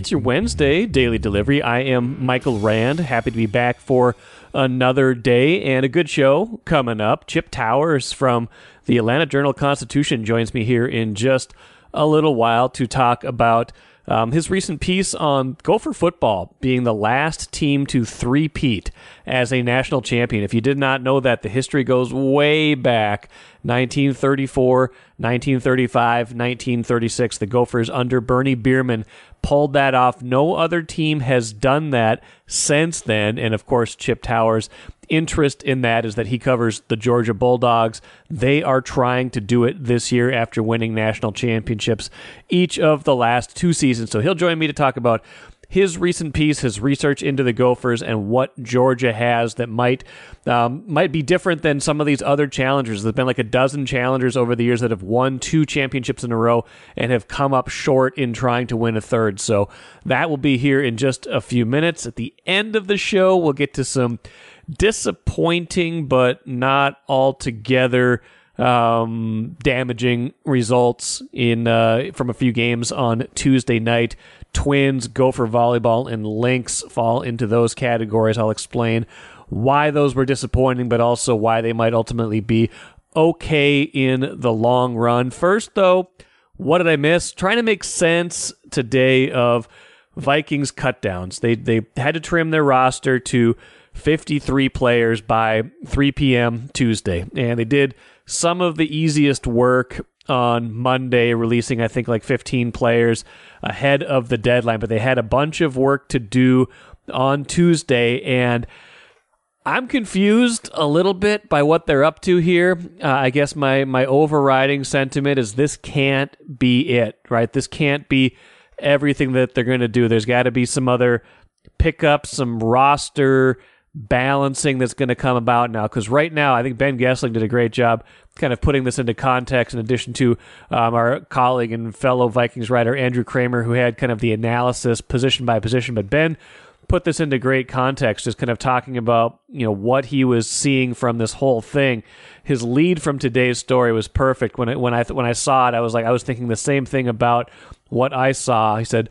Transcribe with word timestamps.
It's 0.00 0.10
your 0.10 0.20
Wednesday 0.20 0.86
daily 0.86 1.18
delivery. 1.18 1.60
I 1.60 1.80
am 1.80 2.24
Michael 2.24 2.58
Rand. 2.58 3.00
Happy 3.00 3.30
to 3.32 3.36
be 3.36 3.44
back 3.44 3.78
for 3.78 4.16
another 4.54 5.12
day 5.12 5.62
and 5.62 5.84
a 5.84 5.90
good 5.90 6.08
show 6.08 6.58
coming 6.64 7.02
up. 7.02 7.26
Chip 7.26 7.50
Towers 7.50 8.10
from 8.10 8.48
the 8.86 8.96
Atlanta 8.96 9.26
Journal 9.26 9.52
Constitution 9.52 10.24
joins 10.24 10.54
me 10.54 10.64
here 10.64 10.86
in 10.86 11.14
just 11.14 11.52
a 11.92 12.06
little 12.06 12.34
while 12.34 12.70
to 12.70 12.86
talk 12.86 13.24
about 13.24 13.72
um, 14.10 14.32
his 14.32 14.50
recent 14.50 14.80
piece 14.80 15.14
on 15.14 15.56
Gopher 15.62 15.92
football 15.92 16.56
being 16.60 16.82
the 16.82 16.92
last 16.92 17.52
team 17.52 17.86
to 17.86 18.04
three-peat 18.04 18.90
as 19.24 19.52
a 19.52 19.62
national 19.62 20.02
champion. 20.02 20.42
If 20.42 20.52
you 20.52 20.60
did 20.60 20.76
not 20.76 21.00
know 21.00 21.20
that, 21.20 21.42
the 21.42 21.48
history 21.48 21.84
goes 21.84 22.12
way 22.12 22.74
back 22.74 23.30
1934, 23.62 24.78
1935, 24.88 26.18
1936. 26.28 27.38
The 27.38 27.46
Gophers 27.46 27.88
under 27.88 28.20
Bernie 28.20 28.56
Bierman 28.56 29.04
pulled 29.42 29.74
that 29.74 29.94
off. 29.94 30.20
No 30.20 30.54
other 30.54 30.82
team 30.82 31.20
has 31.20 31.52
done 31.52 31.90
that 31.90 32.20
since 32.48 33.00
then. 33.00 33.38
And 33.38 33.54
of 33.54 33.64
course, 33.64 33.94
Chip 33.94 34.22
Towers' 34.22 34.68
interest 35.10 35.62
in 35.62 35.82
that 35.82 36.06
is 36.06 36.14
that 36.14 36.28
he 36.28 36.38
covers 36.38 36.80
the 36.88 36.96
Georgia 36.96 37.34
Bulldogs. 37.34 38.00
They 38.30 38.62
are 38.62 38.80
trying 38.80 39.30
to 39.30 39.40
do 39.40 39.64
it 39.64 39.84
this 39.84 40.10
year 40.10 40.32
after 40.32 40.62
winning 40.62 40.94
national 40.94 41.32
championships 41.32 42.08
each 42.48 42.78
of 42.78 43.04
the 43.04 43.14
last 43.14 43.54
two 43.54 43.72
seasons. 43.72 44.10
So 44.10 44.20
he'll 44.20 44.34
join 44.34 44.58
me 44.58 44.66
to 44.66 44.72
talk 44.72 44.96
about 44.96 45.22
his 45.70 45.96
recent 45.96 46.34
piece, 46.34 46.60
his 46.60 46.80
research 46.80 47.22
into 47.22 47.44
the 47.44 47.52
Gophers, 47.52 48.02
and 48.02 48.28
what 48.28 48.60
Georgia 48.60 49.12
has 49.12 49.54
that 49.54 49.68
might 49.68 50.02
um, 50.44 50.82
might 50.86 51.12
be 51.12 51.22
different 51.22 51.62
than 51.62 51.78
some 51.78 52.00
of 52.00 52.08
these 52.08 52.20
other 52.20 52.48
challengers. 52.48 53.04
There's 53.04 53.14
been 53.14 53.26
like 53.26 53.38
a 53.38 53.44
dozen 53.44 53.86
challengers 53.86 54.36
over 54.36 54.56
the 54.56 54.64
years 54.64 54.80
that 54.80 54.90
have 54.90 55.04
won 55.04 55.38
two 55.38 55.64
championships 55.64 56.24
in 56.24 56.32
a 56.32 56.36
row 56.36 56.64
and 56.96 57.12
have 57.12 57.28
come 57.28 57.54
up 57.54 57.68
short 57.68 58.18
in 58.18 58.32
trying 58.32 58.66
to 58.66 58.76
win 58.76 58.96
a 58.96 59.00
third. 59.00 59.38
So 59.38 59.68
that 60.04 60.28
will 60.28 60.38
be 60.38 60.58
here 60.58 60.82
in 60.82 60.96
just 60.96 61.26
a 61.26 61.40
few 61.40 61.64
minutes. 61.64 62.04
At 62.04 62.16
the 62.16 62.34
end 62.46 62.74
of 62.74 62.88
the 62.88 62.96
show, 62.96 63.36
we'll 63.36 63.52
get 63.52 63.72
to 63.74 63.84
some 63.84 64.18
disappointing 64.78 66.06
but 66.06 66.46
not 66.46 67.00
altogether 67.08 68.22
um, 68.58 69.56
damaging 69.62 70.34
results 70.44 71.22
in 71.32 71.66
uh, 71.66 72.10
from 72.12 72.30
a 72.30 72.34
few 72.34 72.52
games 72.52 72.92
on 72.92 73.26
Tuesday 73.34 73.80
night. 73.80 74.16
Twins, 74.52 75.08
Gopher 75.08 75.46
volleyball, 75.46 76.12
and 76.12 76.26
Lynx 76.26 76.82
fall 76.82 77.22
into 77.22 77.46
those 77.46 77.74
categories. 77.74 78.36
I'll 78.36 78.50
explain 78.50 79.06
why 79.48 79.90
those 79.90 80.14
were 80.14 80.26
disappointing, 80.26 80.88
but 80.88 81.00
also 81.00 81.34
why 81.34 81.60
they 81.60 81.72
might 81.72 81.94
ultimately 81.94 82.40
be 82.40 82.70
okay 83.16 83.82
in 83.82 84.28
the 84.40 84.52
long 84.52 84.94
run. 84.94 85.30
First, 85.30 85.74
though, 85.74 86.10
what 86.56 86.78
did 86.78 86.88
I 86.88 86.96
miss? 86.96 87.32
Trying 87.32 87.56
to 87.56 87.62
make 87.62 87.84
sense 87.84 88.52
today 88.70 89.30
of 89.30 89.68
Vikings 90.16 90.72
cutdowns. 90.72 91.40
They 91.40 91.54
they 91.54 91.86
had 91.96 92.14
to 92.14 92.20
trim 92.20 92.50
their 92.50 92.64
roster 92.64 93.18
to 93.18 93.56
53 93.94 94.68
players 94.68 95.20
by 95.20 95.64
3 95.86 96.12
p.m. 96.12 96.70
Tuesday, 96.72 97.26
and 97.36 97.58
they 97.58 97.64
did 97.64 97.94
some 98.26 98.60
of 98.60 98.76
the 98.76 98.96
easiest 98.96 99.46
work 99.46 100.06
on 100.28 100.72
Monday, 100.72 101.34
releasing 101.34 101.80
I 101.80 101.88
think 101.88 102.06
like 102.06 102.22
15 102.22 102.72
players 102.72 103.24
ahead 103.62 104.02
of 104.02 104.28
the 104.28 104.38
deadline, 104.38 104.78
but 104.78 104.88
they 104.88 105.00
had 105.00 105.18
a 105.18 105.22
bunch 105.22 105.60
of 105.60 105.76
work 105.76 106.08
to 106.10 106.18
do 106.18 106.68
on 107.12 107.44
Tuesday 107.44 108.22
and 108.22 108.66
I'm 109.66 109.88
confused 109.88 110.70
a 110.72 110.86
little 110.86 111.12
bit 111.12 111.48
by 111.48 111.62
what 111.62 111.86
they're 111.86 112.04
up 112.04 112.20
to 112.22 112.38
here. 112.38 112.78
Uh, 113.02 113.08
I 113.08 113.30
guess 113.30 113.54
my 113.54 113.84
my 113.84 114.06
overriding 114.06 114.84
sentiment 114.84 115.38
is 115.38 115.54
this 115.54 115.76
can't 115.76 116.34
be 116.58 116.88
it, 116.88 117.18
right? 117.28 117.52
This 117.52 117.66
can't 117.66 118.08
be 118.08 118.36
everything 118.78 119.32
that 119.32 119.54
they're 119.54 119.64
going 119.64 119.80
to 119.80 119.88
do. 119.88 120.08
There's 120.08 120.24
got 120.24 120.44
to 120.44 120.50
be 120.50 120.64
some 120.64 120.88
other 120.88 121.22
pickups, 121.76 122.30
some 122.30 122.58
roster 122.60 123.58
balancing 123.94 124.78
that's 124.78 124.94
going 124.94 125.08
to 125.08 125.14
come 125.14 125.36
about 125.36 125.70
now. 125.70 125.84
Because 125.84 126.08
right 126.08 126.32
now, 126.32 126.54
I 126.54 126.62
think 126.62 126.78
Ben 126.78 126.98
Goessling 126.98 127.32
did 127.32 127.42
a 127.42 127.48
great 127.48 127.72
job 127.72 128.04
kind 128.36 128.52
of 128.52 128.60
putting 128.60 128.84
this 128.84 128.98
into 128.98 129.14
context 129.14 129.74
in 129.74 129.80
addition 129.80 130.12
to 130.14 130.38
um, 130.70 130.94
our 130.94 131.20
colleague 131.20 131.72
and 131.72 131.94
fellow 131.94 132.28
Vikings 132.28 132.70
writer, 132.70 132.94
Andrew 132.94 133.24
Krammer, 133.24 133.64
who 133.64 133.72
had 133.72 133.98
kind 133.98 134.12
of 134.12 134.20
the 134.20 134.32
analysis 134.32 135.00
position 135.00 135.44
by 135.44 135.58
position. 135.58 135.94
But 135.94 136.08
Ben 136.08 136.36
put 136.90 137.04
this 137.04 137.20
into 137.20 137.38
great 137.38 137.68
context, 137.68 138.24
just 138.24 138.36
kind 138.36 138.50
of 138.50 138.58
talking 138.58 138.96
about 138.96 139.40
you 139.48 139.64
know 139.64 139.72
what 139.72 140.06
he 140.06 140.24
was 140.24 140.50
seeing 140.50 140.92
from 140.92 141.18
this 141.18 141.34
whole 141.34 141.62
thing. 141.62 142.02
His 142.42 142.62
lead 142.62 143.00
from 143.00 143.18
today's 143.18 143.58
story 143.58 143.92
was 143.92 144.08
perfect. 144.08 144.58
When 144.58 144.68
it, 144.68 144.78
when 144.78 144.92
I 144.92 145.04
when 145.04 145.26
I 145.26 145.32
saw 145.32 145.68
it, 145.68 145.74
I 145.74 145.80
was 145.80 145.94
like 145.94 146.04
I 146.04 146.10
was 146.10 146.24
thinking 146.24 146.48
the 146.48 146.56
same 146.56 146.84
thing 146.84 147.08
about 147.08 147.50
what 147.88 148.12
I 148.12 148.32
saw. 148.32 148.76
He 148.76 148.84
said. 148.84 149.08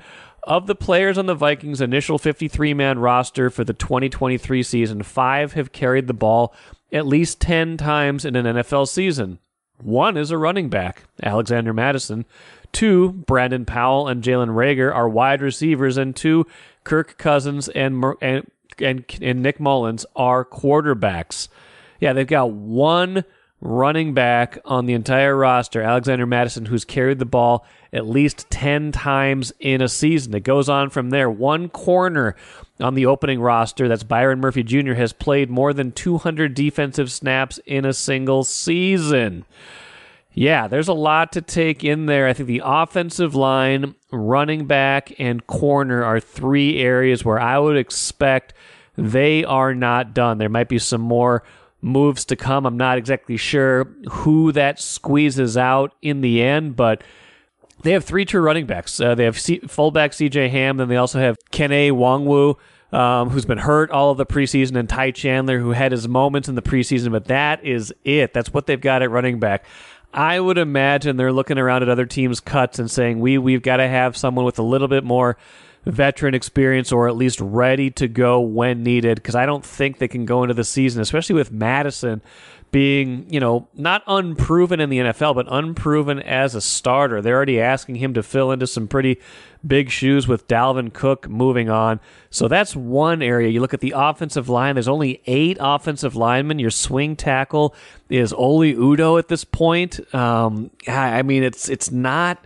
Of 0.49 0.65
the 0.65 0.73
players 0.73 1.19
on 1.19 1.27
the 1.27 1.35
Vikings' 1.35 1.79
initial 1.79 2.17
53 2.17 2.73
man 2.73 2.97
roster 2.97 3.51
for 3.51 3.63
the 3.63 3.71
2023 3.71 4.63
season, 4.63 5.03
five 5.03 5.53
have 5.53 5.71
carried 5.71 6.07
the 6.07 6.13
ball 6.13 6.55
at 6.91 7.05
least 7.05 7.39
10 7.39 7.77
times 7.77 8.25
in 8.25 8.35
an 8.35 8.47
NFL 8.47 8.87
season. 8.87 9.37
One 9.79 10.17
is 10.17 10.31
a 10.31 10.39
running 10.39 10.67
back, 10.67 11.03
Alexander 11.21 11.71
Mattison. 11.71 12.25
Two, 12.71 13.11
Brandon 13.11 13.63
Powell 13.63 14.07
and 14.07 14.23
Jalen 14.23 14.49
Reagor 14.49 14.91
are 14.91 15.07
wide 15.07 15.43
receivers, 15.43 15.97
and 15.97 16.15
two, 16.15 16.47
Kirk 16.83 17.19
Cousins 17.19 17.69
and, 17.69 18.03
and 18.19 18.49
and 18.79 19.05
and 19.21 19.43
Nick 19.43 19.59
Mullens 19.59 20.07
are 20.15 20.43
quarterbacks. 20.43 21.47
Yeah, 21.99 22.13
they've 22.13 22.25
got 22.25 22.51
one 22.51 23.23
running 23.61 24.13
back 24.13 24.57
on 24.63 24.85
the 24.85 24.93
entire 24.93 25.35
roster, 25.35 25.81
Alexander 25.81 26.25
Mattison, 26.25 26.65
who's 26.65 26.85
carried 26.85 27.19
the 27.19 27.25
ball 27.25 27.65
at 27.91 28.07
least 28.07 28.49
10 28.49 28.91
times 28.91 29.51
in 29.59 29.81
a 29.81 29.89
season. 29.89 30.33
It 30.33 30.43
goes 30.43 30.69
on 30.69 30.89
from 30.89 31.09
there. 31.09 31.29
One 31.29 31.69
corner 31.69 32.35
on 32.79 32.93
the 32.93 33.05
opening 33.05 33.41
roster, 33.41 33.87
that's 33.87 34.03
Byron 34.03 34.39
Murphy 34.39 34.63
Jr., 34.63 34.93
has 34.93 35.11
played 35.11 35.49
more 35.49 35.73
than 35.73 35.91
200 35.91 36.53
defensive 36.53 37.11
snaps 37.11 37.59
in 37.65 37.85
a 37.85 37.93
single 37.93 38.43
season. 38.43 39.45
Yeah, 40.33 40.67
there's 40.67 40.87
a 40.87 40.93
lot 40.93 41.33
to 41.33 41.41
take 41.41 41.83
in 41.83 42.05
there. 42.05 42.27
I 42.27 42.33
think 42.33 42.47
the 42.47 42.61
offensive 42.63 43.35
line, 43.35 43.95
running 44.11 44.67
back, 44.67 45.11
and 45.19 45.45
corner 45.47 46.03
are 46.03 46.19
three 46.19 46.79
areas 46.79 47.25
where 47.25 47.39
I 47.39 47.57
would 47.57 47.75
expect 47.75 48.53
they 48.95 49.43
are 49.43 49.73
not 49.73 50.13
done. 50.13 50.37
There 50.37 50.47
might 50.47 50.69
be 50.69 50.79
some 50.79 51.01
more 51.01 51.43
moves 51.81 52.25
to 52.25 52.35
come. 52.35 52.65
I'm 52.65 52.77
not 52.77 52.97
exactly 52.97 53.37
sure 53.37 53.85
who 54.09 54.51
that 54.51 54.79
squeezes 54.79 55.57
out 55.57 55.93
in 56.01 56.21
the 56.21 56.41
end, 56.41 56.75
but 56.75 57.03
they 57.83 57.91
have 57.91 58.03
three 58.03 58.25
true 58.25 58.41
running 58.41 58.65
backs. 58.65 58.99
Uh, 58.99 59.15
they 59.15 59.23
have 59.23 59.39
C- 59.39 59.59
fullback 59.59 60.11
CJ 60.11 60.49
Ham, 60.49 60.77
then 60.77 60.89
they 60.89 60.97
also 60.97 61.19
have 61.19 61.37
Kene 61.51 61.91
Nwangwu, 61.91 62.57
um, 62.97 63.29
who's 63.29 63.45
been 63.45 63.59
hurt 63.59 63.91
all 63.91 64.11
of 64.11 64.17
the 64.17 64.25
preseason, 64.25 64.75
and 64.77 64.89
Ty 64.89 65.11
Chandler, 65.11 65.59
who 65.59 65.71
had 65.71 65.91
his 65.91 66.07
moments 66.07 66.49
in 66.49 66.55
the 66.55 66.61
preseason, 66.61 67.11
but 67.11 67.25
that 67.25 67.63
is 67.63 67.93
it. 68.03 68.33
That's 68.33 68.53
what 68.53 68.65
they've 68.65 68.81
got 68.81 69.01
at 69.01 69.11
running 69.11 69.39
back. 69.39 69.65
I 70.13 70.39
would 70.39 70.57
imagine 70.57 71.17
they're 71.17 71.31
looking 71.31 71.59
around 71.59 71.83
at 71.83 71.89
other 71.89 72.07
teams' 72.07 72.39
cuts 72.39 72.79
and 72.79 72.89
saying 72.89 73.19
we 73.19 73.37
we've 73.37 73.61
got 73.61 73.77
to 73.77 73.87
have 73.87 74.17
someone 74.17 74.43
with 74.43 74.57
a 74.57 74.63
little 74.63 74.87
bit 74.87 75.03
more 75.03 75.37
veteran 75.85 76.33
experience 76.33 76.91
or 76.91 77.07
at 77.07 77.15
least 77.15 77.39
ready 77.39 77.89
to 77.91 78.07
go 78.07 78.39
when 78.39 78.83
needed 78.83 79.15
because 79.15 79.35
I 79.35 79.45
don't 79.45 79.65
think 79.65 79.97
they 79.97 80.07
can 80.07 80.25
go 80.25 80.43
into 80.43 80.53
the 80.53 80.63
season, 80.63 81.01
especially 81.01 81.35
with 81.35 81.51
Mattison 81.51 82.21
being, 82.71 83.25
you 83.29 83.39
know, 83.39 83.67
not 83.73 84.03
unproven 84.05 84.79
in 84.79 84.89
the 84.89 84.99
NFL, 84.99 85.33
but 85.33 85.47
unproven 85.49 86.19
as 86.19 86.53
a 86.53 86.61
starter. 86.61 87.21
They're 87.21 87.35
already 87.35 87.59
asking 87.59 87.95
him 87.95 88.13
to 88.13 88.21
fill 88.21 88.51
into 88.51 88.67
some 88.67 88.87
pretty 88.87 89.19
big 89.65 89.89
shoes 89.89 90.27
with 90.27 90.47
Dalvin 90.47 90.93
Cook 90.93 91.27
moving 91.27 91.69
on. 91.69 91.99
So 92.29 92.47
that's 92.47 92.75
one 92.75 93.21
area. 93.21 93.49
You 93.49 93.59
look 93.59 93.73
at 93.73 93.79
the 93.79 93.93
offensive 93.95 94.49
line, 94.49 94.75
there's 94.75 94.87
only 94.87 95.21
eight 95.25 95.57
offensive 95.59 96.15
linemen. 96.15 96.59
Your 96.59 96.69
swing 96.69 97.15
tackle 97.15 97.73
is 98.07 98.31
Oli 98.33 98.75
Udoh 98.75 99.17
at 99.17 99.29
this 99.29 99.43
point. 99.43 99.99
Um, 100.13 100.69
I 100.87 101.23
mean, 101.23 101.43
it's 101.43 101.69
it's 101.69 101.91
not 101.91 102.45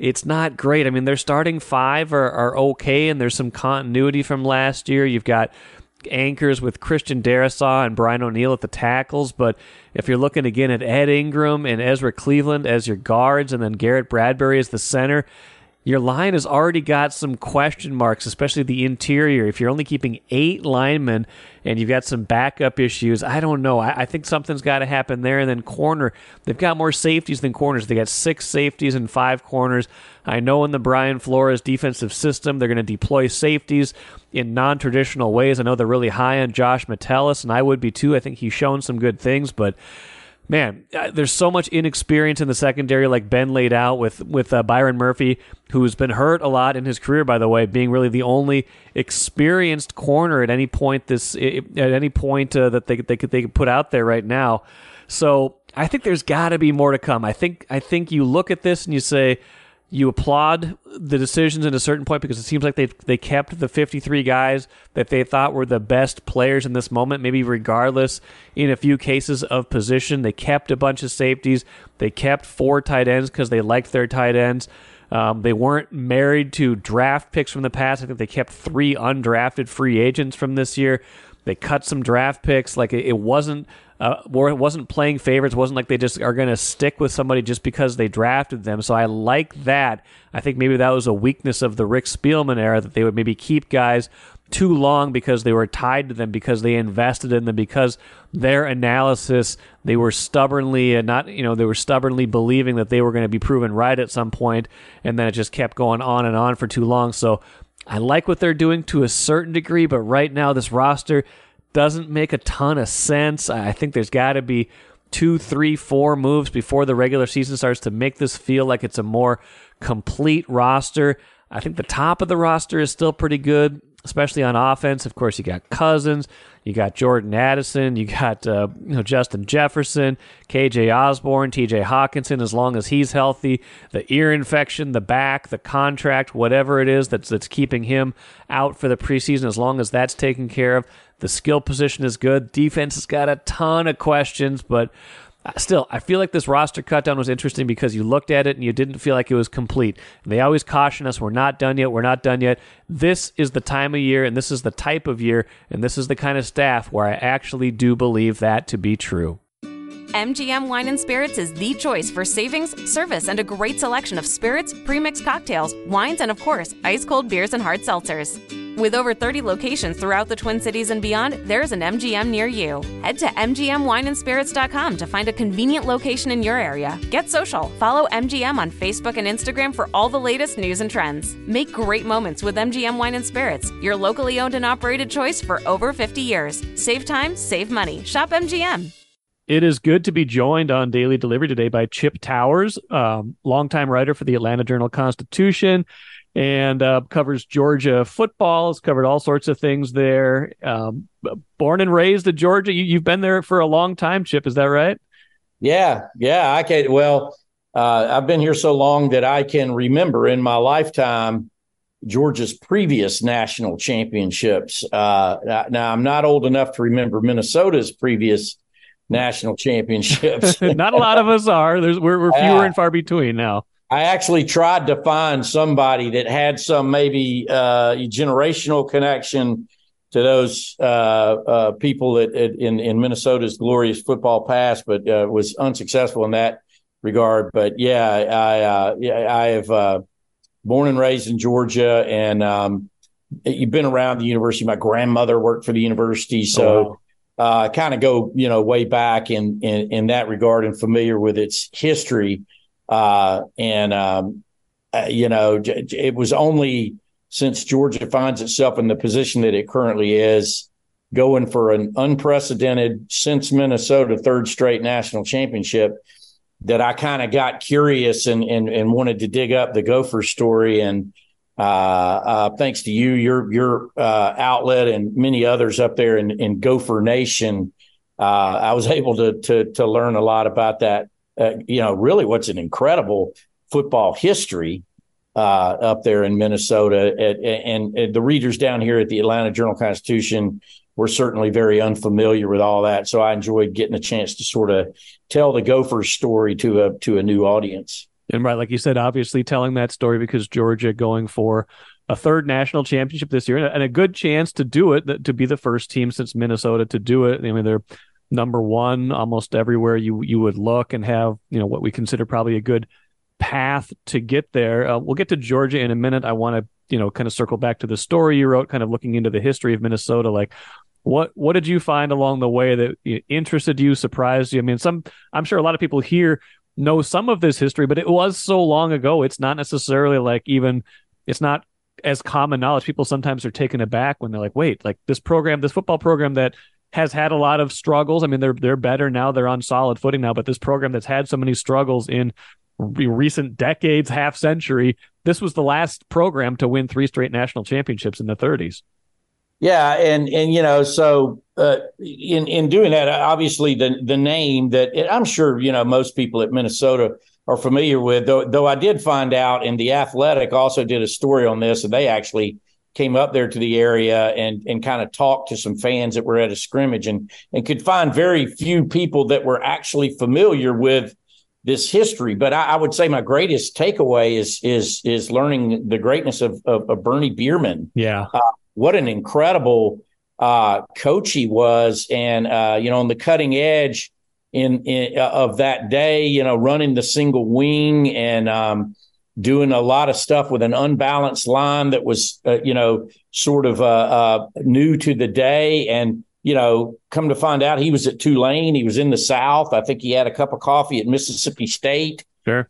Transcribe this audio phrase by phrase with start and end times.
[0.00, 0.86] it's not great.
[0.86, 5.04] I mean, their starting five are, are okay, and there's some continuity from last year.
[5.04, 5.52] You've got
[6.10, 9.58] anchors with Christian Darrisaw and Brian O'Neill at the tackles, but
[9.92, 13.72] if you're looking again at Ed Ingram and Ezra Cleveland as your guards, and then
[13.72, 15.26] Garrett Bradbury as the center,
[15.82, 19.46] your line has already got some question marks, especially the interior.
[19.46, 21.26] If you're only keeping eight linemen
[21.64, 23.78] and you've got some backup issues, I don't know.
[23.78, 25.38] I, I think something's got to happen there.
[25.38, 26.12] And then corner,
[26.44, 27.86] they've got more safeties than corners.
[27.86, 29.88] They got six safeties and five corners.
[30.26, 33.94] I know in the Brian Flores defensive system, they're going to deploy safeties
[34.32, 35.58] in non traditional ways.
[35.58, 38.14] I know they're really high on Josh Metellus, and I would be too.
[38.14, 39.74] I think he's shown some good things, but
[40.50, 44.52] man, uh, there's so much inexperience in the secondary, like Ben laid out with with
[44.52, 45.38] uh, Byron Murphy,
[45.70, 48.66] who's been hurt a lot in his career, by the way, being really the only
[48.94, 53.42] experienced corner at any point this at any point uh, that they they could they
[53.42, 54.64] could put out there right now.
[55.06, 57.24] So I think there's got to be more to come.
[57.24, 59.38] I think I think you look at this and you say
[59.92, 63.58] you applaud the decisions at a certain point because it seems like they they kept
[63.58, 67.22] the 53 guys that they thought were the best players in this moment.
[67.22, 68.20] Maybe regardless
[68.54, 71.64] in a few cases of position they kept a bunch of safeties.
[71.98, 74.68] They kept four tight ends because they liked their tight ends.
[75.10, 78.02] Um, they weren't married to draft picks from the past.
[78.02, 81.02] I think they kept three undrafted free agents from this year.
[81.44, 82.76] They cut some draft picks.
[82.76, 83.66] Like it, it wasn't
[84.00, 85.54] uh, wasn't playing favorites.
[85.54, 88.80] Wasn't like they just are going to stick with somebody just because they drafted them.
[88.80, 90.04] So I like that.
[90.32, 93.14] I think maybe that was a weakness of the Rick Spielman era that they would
[93.14, 94.08] maybe keep guys
[94.50, 97.98] too long because they were tied to them because they invested in them because
[98.32, 103.00] their analysis they were stubbornly and not you know they were stubbornly believing that they
[103.00, 104.66] were going to be proven right at some point
[105.04, 107.40] and then it just kept going on and on for too long so
[107.86, 111.24] I like what they're doing to a certain degree but right now this roster
[111.72, 113.48] doesn't make a ton of sense.
[113.48, 114.68] I think there's got to be
[115.10, 118.98] two, three, four moves before the regular season starts to make this feel like it's
[118.98, 119.40] a more
[119.80, 121.18] complete roster.
[121.50, 125.06] I think the top of the roster is still pretty good, especially on offense.
[125.06, 126.28] Of course, you got Cousins,
[126.62, 130.18] you got Jordan Addison, you got uh, you know Justin Jefferson,
[130.48, 132.42] KJ Osborn, TJ Hockenson.
[132.42, 133.62] As long as he's healthy,
[133.92, 138.12] the ear infection, the back, the contract, whatever it is that's that's keeping him
[138.50, 140.86] out for the preseason, as long as that's taken care of,
[141.20, 142.52] the skill position is good.
[142.52, 144.90] Defense has got a ton of questions, but
[145.56, 148.64] still, I feel like this roster cutdown was interesting because you looked at it and
[148.64, 149.98] you didn't feel like it was complete.
[150.24, 152.58] And they always caution us, we're not done yet, we're not done yet.
[152.88, 155.96] This is the time of year, and this is the type of year, and this
[155.96, 159.38] is the kind of staff where I actually do believe that to be true.
[159.62, 164.26] MGM Wine and Spirits is the choice for savings, service, and a great selection of
[164.26, 168.38] spirits, premixed cocktails, wines, and of course, ice cold beers and hard seltzers.
[168.76, 172.80] With over 30 locations throughout the Twin Cities and beyond, there's an MGM near you.
[173.02, 176.98] Head to MGMWineandSpirits.com to find a convenient location in your area.
[177.10, 177.68] Get social.
[177.78, 181.34] Follow MGM on Facebook and Instagram for all the latest news and trends.
[181.46, 185.60] Make great moments with MGM Wine and Spirits, your locally owned and operated choice for
[185.66, 186.62] over 50 years.
[186.76, 188.02] Save time, save money.
[188.04, 188.92] Shop MGM.
[189.46, 193.90] It is good to be joined on Daily Delivery today by Chip Towers, um, longtime
[193.90, 195.84] writer for the Atlanta Journal Constitution
[196.34, 198.68] and uh, covers Georgia football.
[198.68, 200.52] Has covered all sorts of things there.
[200.62, 201.08] Um,
[201.58, 202.72] born and raised in Georgia.
[202.72, 204.46] You, have been there for a long time, Chip.
[204.46, 204.98] Is that right?
[205.60, 206.52] Yeah, yeah.
[206.52, 206.90] I can.
[206.90, 207.36] Well,
[207.74, 211.50] uh, I've been here so long that I can remember in my lifetime
[212.06, 214.84] Georgia's previous national championships.
[214.90, 218.56] Uh, now, I'm not old enough to remember Minnesota's previous
[219.08, 220.60] national championships.
[220.60, 221.80] not a lot of us are.
[221.80, 223.64] There's we're, we're fewer and far between now.
[223.90, 229.68] I actually tried to find somebody that had some maybe uh, generational connection
[230.12, 235.56] to those uh, uh, people that, in in Minnesota's glorious football past, but uh, was
[235.56, 236.60] unsuccessful in that
[237.02, 237.50] regard.
[237.52, 238.96] But yeah, I uh,
[239.28, 240.00] I have uh,
[240.64, 242.90] born and raised in Georgia, and um,
[243.44, 244.64] you've been around the university.
[244.64, 246.68] My grandmother worked for the university, so.
[246.68, 247.00] Oh,
[247.38, 247.68] wow.
[247.70, 251.38] kind of go, you know, way back in, in in that regard, and familiar with
[251.38, 252.42] its history.
[252.90, 254.42] Uh, and, um,
[254.92, 256.96] uh, you know, it was only
[257.28, 260.68] since Georgia finds itself in the position that it currently is,
[261.14, 265.96] going for an unprecedented since Minnesota third straight national championship,
[266.62, 270.22] that I kind of got curious and, and and wanted to dig up the Gopher
[270.22, 270.80] story.
[270.80, 271.12] And
[271.56, 276.30] uh, uh, thanks to you, your your uh, outlet, and many others up there in,
[276.40, 277.72] in Gopher Nation,
[278.18, 281.08] uh, I was able to to to learn a lot about that
[281.40, 283.32] uh, you know, really what's an incredible
[283.72, 284.84] football history
[285.34, 285.38] uh,
[285.80, 287.14] up there in Minnesota.
[287.18, 290.60] And, and, and, the readers down here at the Atlanta Journal Constitution
[290.96, 293.08] were certainly very unfamiliar with all that.
[293.08, 294.94] So I enjoyed getting a chance to sort of
[295.30, 298.06] tell the Gophers story to a to a new audience.
[298.32, 301.66] And right, like you said, obviously telling that story because Georgia going for
[302.08, 305.46] a third national championship this year and a good chance to do it, to be
[305.46, 307.44] the first team since Minnesota to do it.
[307.44, 307.82] I mean, they're
[308.30, 312.24] number one almost everywhere you you would look and have you know what we consider
[312.24, 312.86] probably a good
[313.38, 314.88] path to get there.
[314.88, 316.24] Uh, we'll get to Georgia in a minute.
[316.24, 318.82] I want to you know kind of circle back to the story you wrote, kind
[318.82, 320.30] of looking into the history of Minnesota.
[320.30, 320.52] Like,
[321.02, 324.60] what what did you find along the way that interested you, surprised you?
[324.60, 326.40] I mean, some I'm sure a lot of people here
[326.76, 329.22] know some of this history, but it was so long ago.
[329.22, 330.84] It's not necessarily like even
[331.26, 331.64] it's not
[332.04, 332.84] as common knowledge.
[332.84, 336.34] People sometimes are taken aback when they're like, wait, like this program, this football program
[336.34, 336.54] that
[336.92, 338.24] has had a lot of struggles.
[338.24, 340.34] I mean, they're they're better now; they're on solid footing now.
[340.34, 342.32] But this program that's had so many struggles in
[342.78, 348.20] recent decades, half century, this was the last program to win three straight national championships
[348.20, 348.82] in the 30s.
[349.60, 354.70] Yeah, and and you know, so uh, in in doing that, obviously the the name
[354.70, 357.16] that I'm sure you know most people at Minnesota
[357.46, 358.24] are familiar with.
[358.24, 361.84] Though, though I did find out, and the Athletic also did a story on this,
[361.84, 362.56] and they actually
[362.94, 366.24] came up there to the area and and kind of talked to some fans that
[366.24, 370.72] were at a scrimmage, and and could find very few people that were actually familiar
[370.72, 371.14] with
[371.64, 372.34] this history.
[372.34, 376.60] But I, I would say my greatest takeaway is is is learning the greatness of
[376.64, 377.90] of, of Bernie Bierman.
[377.94, 378.26] Yeah.
[378.32, 378.40] Uh,
[378.74, 380.00] what an incredible
[380.38, 384.10] uh, coach he was, and uh, you know, on the cutting edge
[384.52, 388.96] in, in uh, of that day, you know, running the single wing and um,
[389.40, 393.66] doing a lot of stuff with an unbalanced line that was, uh, you know, sort
[393.66, 397.90] of uh, uh, new to the day, and you know, come to find out, he
[397.90, 398.74] was at Tulane.
[398.74, 399.74] He was in the South.
[399.74, 402.24] I think he had a cup of coffee at Mississippi State.
[402.46, 402.68] Sure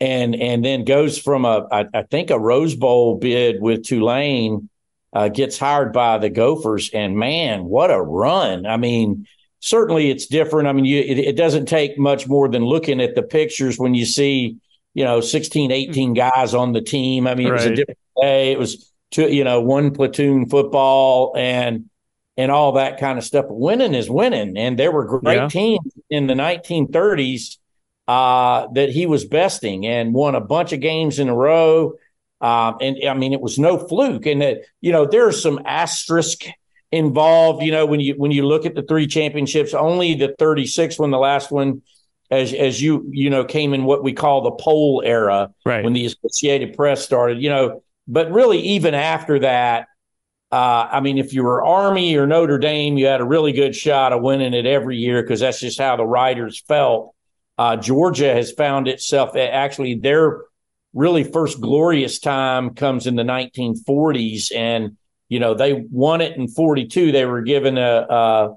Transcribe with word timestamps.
and 0.00 0.34
and 0.34 0.64
then 0.64 0.84
goes 0.84 1.18
from 1.18 1.44
a 1.44 1.66
I, 1.70 1.86
I 1.94 2.02
think 2.02 2.30
a 2.30 2.38
Rose 2.38 2.74
Bowl 2.74 3.16
bid 3.16 3.60
with 3.60 3.84
Tulane 3.84 4.68
uh, 5.12 5.28
gets 5.28 5.58
hired 5.58 5.92
by 5.92 6.18
the 6.18 6.28
Gophers, 6.30 6.90
and 6.92 7.16
man, 7.16 7.64
what 7.64 7.90
a 7.90 8.00
run! 8.00 8.66
I 8.66 8.76
mean, 8.76 9.26
certainly 9.60 10.10
it's 10.10 10.26
different. 10.26 10.68
I 10.68 10.72
mean, 10.72 10.84
you, 10.84 11.00
it, 11.00 11.18
it, 11.18 11.36
doesn't 11.36 11.66
take 11.66 11.96
much 11.96 12.26
more 12.26 12.48
than 12.48 12.64
looking 12.64 13.00
at 13.00 13.14
the 13.14 13.22
pictures 13.22 13.78
when 13.78 13.94
you 13.94 14.06
see, 14.06 14.56
you 14.94 15.04
know, 15.04 15.20
16, 15.20 15.70
18 15.70 16.14
guys 16.14 16.54
on 16.54 16.72
the 16.72 16.80
team. 16.80 17.26
I 17.26 17.34
mean, 17.34 17.48
it 17.48 17.50
right. 17.50 17.56
was 17.56 17.66
a 17.66 17.74
different 17.74 17.98
day. 18.20 18.52
It 18.52 18.58
was 18.58 18.92
two, 19.10 19.28
you 19.28 19.44
know, 19.44 19.60
one 19.60 19.92
platoon 19.92 20.48
football 20.48 21.34
and 21.36 21.90
and 22.36 22.50
all 22.50 22.72
that 22.72 22.98
kind 22.98 23.18
of 23.18 23.24
stuff. 23.24 23.46
Winning 23.48 23.94
is 23.94 24.10
winning, 24.10 24.56
and 24.56 24.78
there 24.78 24.90
were 24.90 25.04
great 25.04 25.36
yeah. 25.36 25.48
teams 25.48 25.92
in 26.10 26.26
the 26.26 26.34
1930s 26.34 27.58
uh, 28.08 28.66
that 28.74 28.90
he 28.90 29.06
was 29.06 29.24
besting 29.24 29.86
and 29.86 30.14
won 30.14 30.34
a 30.34 30.40
bunch 30.40 30.72
of 30.72 30.80
games 30.80 31.18
in 31.18 31.28
a 31.28 31.34
row. 31.34 31.94
Um, 32.40 32.76
and 32.80 32.98
I 33.08 33.14
mean, 33.14 33.32
it 33.32 33.40
was 33.40 33.58
no 33.58 33.78
fluke. 33.78 34.26
And 34.26 34.42
that, 34.42 34.62
you 34.80 34.92
know, 34.92 35.06
there's 35.06 35.42
some 35.42 35.60
asterisk 35.64 36.44
involved. 36.92 37.62
You 37.62 37.72
know, 37.72 37.86
when 37.86 38.00
you 38.00 38.14
when 38.14 38.32
you 38.32 38.46
look 38.46 38.66
at 38.66 38.74
the 38.74 38.82
three 38.82 39.06
championships, 39.06 39.72
only 39.72 40.14
the 40.14 40.34
36 40.38 40.98
one, 40.98 41.10
the 41.10 41.18
last 41.18 41.50
one, 41.50 41.82
as 42.34 42.52
as 42.52 42.82
you 42.82 43.08
you 43.10 43.30
know, 43.30 43.44
came 43.44 43.74
in 43.74 43.84
what 43.84 44.02
we 44.02 44.12
call 44.12 44.42
the 44.42 44.50
poll 44.50 45.02
era, 45.04 45.52
right. 45.64 45.84
when 45.84 45.92
the 45.92 46.06
Associated 46.06 46.76
Press 46.76 47.04
started. 47.04 47.42
You 47.42 47.50
know, 47.50 47.82
but 48.06 48.30
really, 48.30 48.60
even 48.60 48.94
after 48.94 49.38
that, 49.40 49.88
uh, 50.52 50.88
I 50.90 51.00
mean, 51.00 51.18
if 51.18 51.32
you 51.32 51.44
were 51.44 51.64
Army 51.64 52.16
or 52.16 52.26
Notre 52.26 52.58
Dame, 52.58 52.96
you 52.96 53.06
had 53.06 53.20
a 53.20 53.24
really 53.24 53.52
good 53.52 53.74
shot 53.74 54.12
of 54.12 54.22
winning 54.22 54.54
it 54.54 54.66
every 54.66 54.96
year 54.96 55.22
because 55.22 55.40
that's 55.40 55.60
just 55.60 55.78
how 55.78 55.96
the 55.96 56.06
writers 56.06 56.62
felt. 56.66 57.14
Uh, 57.56 57.76
Georgia 57.76 58.32
has 58.32 58.52
found 58.52 58.88
itself 58.88 59.36
actually 59.36 59.94
their 59.94 60.42
really 60.94 61.24
first 61.24 61.60
glorious 61.60 62.18
time 62.18 62.74
comes 62.74 63.06
in 63.06 63.16
the 63.16 63.22
1940s 63.22 64.54
and 64.54 64.96
you 65.28 65.40
know 65.40 65.54
they 65.54 65.84
won 65.90 66.20
it 66.20 66.36
in 66.36 66.46
42 66.46 67.10
they 67.10 67.24
were 67.24 67.42
given 67.42 67.76
a, 67.76 68.06
a, 68.08 68.54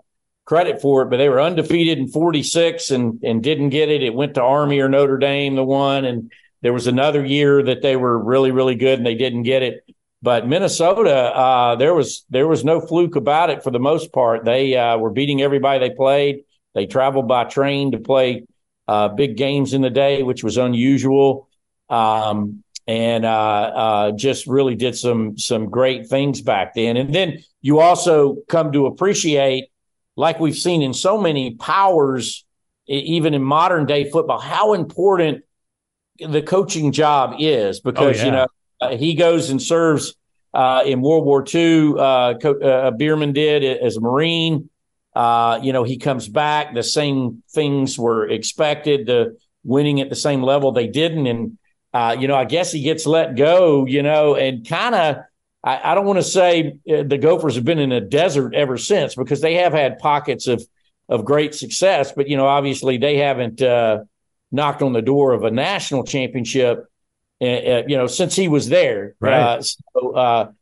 credit 0.47 0.81
for 0.81 1.01
it 1.01 1.09
but 1.09 1.17
they 1.17 1.27
were 1.27 1.41
undefeated 1.41 1.97
in 1.97 2.07
46 2.07 2.89
and 2.91 3.21
and 3.23 3.43
didn't 3.43 3.69
get 3.69 3.89
it. 3.89 4.01
It 4.01 4.13
went 4.13 4.35
to 4.35 4.41
army 4.41 4.79
or 4.79 4.87
notre 4.87 5.17
dame 5.17 5.55
the 5.55 5.63
one 5.63 6.05
and 6.05 6.31
there 6.61 6.73
was 6.73 6.87
another 6.87 7.23
year 7.23 7.61
that 7.61 7.81
they 7.81 7.95
were 7.95 8.17
really 8.17 8.51
really 8.51 8.75
good 8.75 8.97
and 8.97 9.05
they 9.05 9.15
didn't 9.15 9.43
get 9.43 9.61
it. 9.61 9.83
But 10.21 10.47
minnesota 10.47 11.15
uh, 11.15 11.75
there 11.75 11.93
was 11.93 12.25
there 12.29 12.47
was 12.47 12.63
no 12.63 12.79
fluke 12.79 13.17
about 13.17 13.49
it 13.49 13.61
for 13.61 13.71
the 13.71 13.79
most 13.79 14.13
part. 14.13 14.45
They 14.45 14.75
uh, 14.75 14.97
were 14.97 15.11
beating 15.11 15.41
everybody 15.41 15.79
they 15.79 15.93
played. 15.93 16.45
They 16.73 16.85
traveled 16.85 17.27
by 17.27 17.43
train 17.43 17.91
to 17.91 17.99
play 17.99 18.45
uh, 18.87 19.09
big 19.09 19.35
games 19.35 19.73
in 19.73 19.81
the 19.81 19.89
day 19.89 20.23
which 20.23 20.43
was 20.43 20.57
unusual. 20.57 21.49
Um, 21.89 22.63
and 22.87 23.25
uh, 23.25 23.29
uh, 23.29 24.11
just 24.13 24.47
really 24.47 24.75
did 24.75 24.95
some 24.95 25.37
some 25.37 25.69
great 25.69 26.07
things 26.07 26.41
back 26.41 26.73
then. 26.73 26.95
And 26.95 27.13
then 27.13 27.43
you 27.61 27.79
also 27.79 28.37
come 28.47 28.71
to 28.71 28.85
appreciate, 28.85 29.69
like 30.17 30.39
we've 30.39 30.57
seen 30.57 30.81
in 30.81 30.93
so 30.93 31.17
many 31.17 31.55
powers, 31.55 32.43
even 32.87 33.33
in 33.33 33.43
modern 33.43 33.85
day 33.85 34.09
football, 34.09 34.39
how 34.39 34.73
important 34.73 35.43
the 36.19 36.41
coaching 36.41 36.91
job 36.91 37.35
is 37.39 37.79
because 37.79 38.17
oh, 38.17 38.19
yeah. 38.19 38.25
you 38.25 38.31
know 38.31 38.47
uh, 38.81 38.97
he 38.97 39.13
goes 39.13 39.49
and 39.49 39.61
serves 39.61 40.15
uh, 40.53 40.81
in 40.85 41.01
World 41.01 41.23
War 41.25 41.45
II. 41.53 41.93
Uh, 41.97 42.33
Co- 42.39 42.59
uh, 42.59 42.91
Bierman 42.91 43.31
did 43.31 43.63
as 43.63 43.97
a 43.97 44.01
Marine. 44.01 44.69
Uh, 45.15 45.59
you 45.61 45.73
know, 45.73 45.83
he 45.83 45.97
comes 45.97 46.27
back. 46.27 46.73
The 46.73 46.83
same 46.83 47.43
things 47.51 47.97
were 47.97 48.27
expected. 48.27 49.07
The 49.07 49.37
winning 49.63 50.01
at 50.01 50.09
the 50.09 50.15
same 50.15 50.41
level 50.41 50.71
they 50.71 50.87
didn't, 50.87 51.27
and 51.27 51.57
uh, 51.93 52.15
you 52.19 52.27
know, 52.27 52.35
I 52.35 52.45
guess 52.45 52.71
he 52.71 52.81
gets 52.81 53.05
let 53.05 53.35
go, 53.35 53.85
you 53.85 54.03
know, 54.03 54.35
and 54.35 54.67
kind 54.67 54.95
of, 54.95 55.17
I, 55.63 55.91
I, 55.91 55.95
don't 55.95 56.05
want 56.05 56.19
to 56.19 56.23
say 56.23 56.79
uh, 56.89 57.03
the 57.03 57.17
Gophers 57.17 57.55
have 57.55 57.65
been 57.65 57.79
in 57.79 57.91
a 57.91 58.01
desert 58.01 58.53
ever 58.53 58.77
since 58.77 59.15
because 59.15 59.41
they 59.41 59.55
have 59.55 59.73
had 59.73 59.99
pockets 59.99 60.47
of, 60.47 60.65
of 61.09 61.25
great 61.25 61.55
success, 61.55 62.11
but, 62.11 62.27
you 62.27 62.37
know, 62.37 62.47
obviously 62.47 62.97
they 62.97 63.17
haven't 63.17 63.61
uh, 63.61 63.99
knocked 64.51 64.81
on 64.81 64.93
the 64.93 65.01
door 65.01 65.33
of 65.33 65.43
a 65.43 65.51
national 65.51 66.03
championship, 66.03 66.85
uh, 67.41 67.45
uh 67.45 67.83
you 67.87 67.97
know, 67.97 68.07
since 68.07 68.35
he 68.35 68.47
was 68.47 68.69
there. 68.69 69.15
Right. 69.19 69.33
Uh, 69.33 69.61
so, 69.61 70.53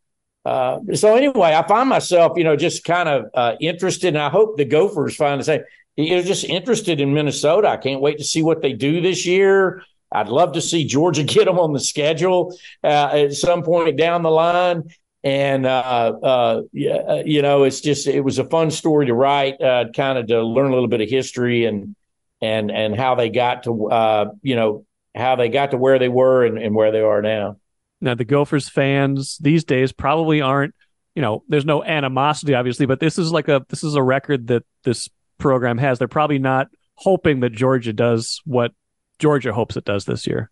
so 0.94 1.16
anyway, 1.16 1.54
I 1.54 1.68
find 1.68 1.90
myself, 1.90 2.38
you 2.38 2.44
know, 2.44 2.56
just 2.56 2.84
kind 2.84 3.10
of 3.10 3.58
interested, 3.60 4.10
and 4.10 4.20
I 4.20 4.30
hope 4.30 4.58
the 4.58 4.66
Gophers 4.66 5.16
find 5.16 5.40
the 5.40 5.44
same. 5.44 5.62
You're 5.98 6.24
just 6.24 6.44
interested 6.44 7.00
in 7.00 7.14
Minnesota. 7.14 7.70
I 7.70 7.78
can't 7.78 8.02
wait 8.02 8.18
to 8.18 8.24
see 8.24 8.44
what 8.44 8.62
they 8.62 8.74
do 8.74 9.02
this 9.02 9.26
year. 9.26 9.84
I'd 10.16 10.30
love 10.30 10.54
to 10.54 10.62
see 10.62 10.86
Georgia 10.86 11.24
get 11.36 11.46
them 11.46 11.60
on 11.60 11.74
the 11.74 11.80
schedule 11.80 12.58
uh, 12.84 13.10
at 13.14 13.34
some 13.34 13.64
point 13.64 13.98
down 13.98 14.24
the 14.24 14.32
line. 14.32 14.84
And 15.24 15.66
uh, 15.66 16.14
uh, 16.22 16.62
uh, 16.74 17.24
you 17.26 17.42
know, 17.42 17.64
it's 17.64 17.82
just 17.82 18.06
it 18.06 18.22
was 18.22 18.38
a 18.38 18.46
fun 18.46 18.70
story 18.70 19.08
to 19.08 19.16
write, 19.16 19.60
uh, 19.60 19.86
kind 19.96 20.20
of 20.20 20.28
to 20.28 20.44
learn 20.44 20.68
a 20.68 20.74
little 20.74 20.88
bit 20.88 21.02
of 21.02 21.10
history 21.10 21.66
and 21.66 21.96
and 22.42 22.70
and 22.70 22.96
how 22.96 23.16
they 23.16 23.30
got 23.30 23.64
to 23.64 24.32
you 24.44 24.56
know 24.56 24.86
how 25.16 25.36
they 25.36 25.50
got 25.50 25.72
to 25.72 25.78
where 25.78 25.98
they 25.98 26.10
were 26.10 26.46
and, 26.46 26.60
and 26.60 26.76
where 26.76 26.92
they 26.92 27.00
are 27.00 27.24
now. 27.24 27.58
Now 28.02 28.14
the 28.14 28.24
Gophers 28.24 28.70
fans 28.70 29.40
these 29.40 29.64
days 29.64 29.92
probably 29.92 30.42
aren't 30.42 30.76
you 31.16 31.24
know 31.24 31.44
there's 31.50 31.66
no 31.66 31.84
animosity 31.84 32.54
obviously, 32.54 32.86
but 32.86 33.00
this 33.00 33.18
is 33.18 33.32
like 33.32 33.48
a 33.48 33.66
this 33.70 33.84
is 33.84 33.96
a 33.96 34.04
record 34.04 34.48
that 34.48 34.64
this 34.84 35.10
program 35.40 35.80
has. 35.80 35.98
They're 35.98 36.08
probably 36.08 36.38
not 36.38 36.68
hoping 36.94 37.40
that 37.40 37.52
Georgia 37.52 37.94
does 37.94 38.42
what 38.46 38.74
Georgia 39.20 39.54
hopes 39.54 39.78
it 39.78 39.86
does 39.86 40.06
this 40.06 40.28
year. 40.28 40.50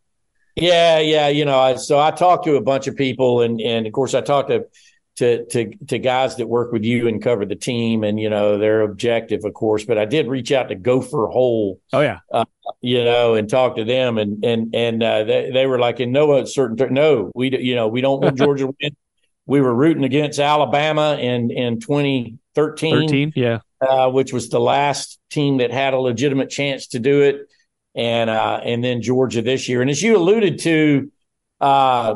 Yeah, 0.55 0.99
yeah, 0.99 1.29
you 1.29 1.45
know, 1.45 1.59
I, 1.59 1.75
so 1.75 1.99
I 1.99 2.11
talked 2.11 2.45
to 2.45 2.55
a 2.55 2.61
bunch 2.61 2.87
of 2.87 2.95
people, 2.95 3.41
and 3.41 3.59
and 3.59 3.87
of 3.87 3.93
course 3.93 4.13
I 4.13 4.21
talked 4.21 4.49
to 4.49 4.67
to 5.15 5.45
to 5.47 5.75
to 5.87 5.99
guys 5.99 6.35
that 6.37 6.47
work 6.47 6.71
with 6.71 6.83
you 6.83 7.07
and 7.07 7.21
cover 7.21 7.45
the 7.45 7.55
team, 7.55 8.03
and 8.03 8.19
you 8.19 8.29
know 8.29 8.57
their 8.57 8.81
objective, 8.81 9.45
of 9.45 9.53
course. 9.53 9.83
But 9.83 9.97
I 9.97 10.05
did 10.05 10.27
reach 10.27 10.51
out 10.51 10.69
to 10.69 10.75
Gopher 10.75 11.27
Hole. 11.27 11.79
Oh 11.91 12.01
yeah, 12.01 12.19
uh, 12.31 12.45
you 12.81 13.03
know, 13.03 13.33
and 13.33 13.49
talk 13.49 13.77
to 13.77 13.83
them, 13.83 14.19
and 14.19 14.45
and 14.45 14.75
and 14.75 15.01
uh, 15.01 15.23
they 15.23 15.49
they 15.51 15.65
were 15.65 15.79
like 15.79 15.99
in 15.99 16.11
no 16.11 16.45
certain 16.45 16.77
ter- 16.77 16.89
no, 16.89 17.31
we 17.33 17.57
you 17.57 17.75
know 17.75 17.87
we 17.87 18.01
don't 18.01 18.21
want 18.21 18.37
Georgia 18.37 18.65
to 18.65 18.75
win. 18.81 18.95
We 19.45 19.59
were 19.59 19.73
rooting 19.73 20.03
against 20.03 20.39
Alabama 20.39 21.17
in 21.19 21.49
in 21.49 21.79
2013, 21.79 23.33
yeah, 23.35 23.59
uh, 23.81 24.09
which 24.09 24.31
was 24.31 24.49
the 24.49 24.59
last 24.59 25.19
team 25.31 25.57
that 25.57 25.71
had 25.71 25.95
a 25.95 25.99
legitimate 25.99 26.49
chance 26.51 26.87
to 26.87 26.99
do 26.99 27.21
it 27.21 27.47
and 27.95 28.29
uh, 28.29 28.59
and 28.63 28.83
then 28.83 29.01
Georgia 29.01 29.41
this 29.41 29.69
year. 29.69 29.81
And 29.81 29.89
as 29.89 30.01
you 30.01 30.17
alluded 30.17 30.59
to, 30.59 31.11
uh, 31.61 32.15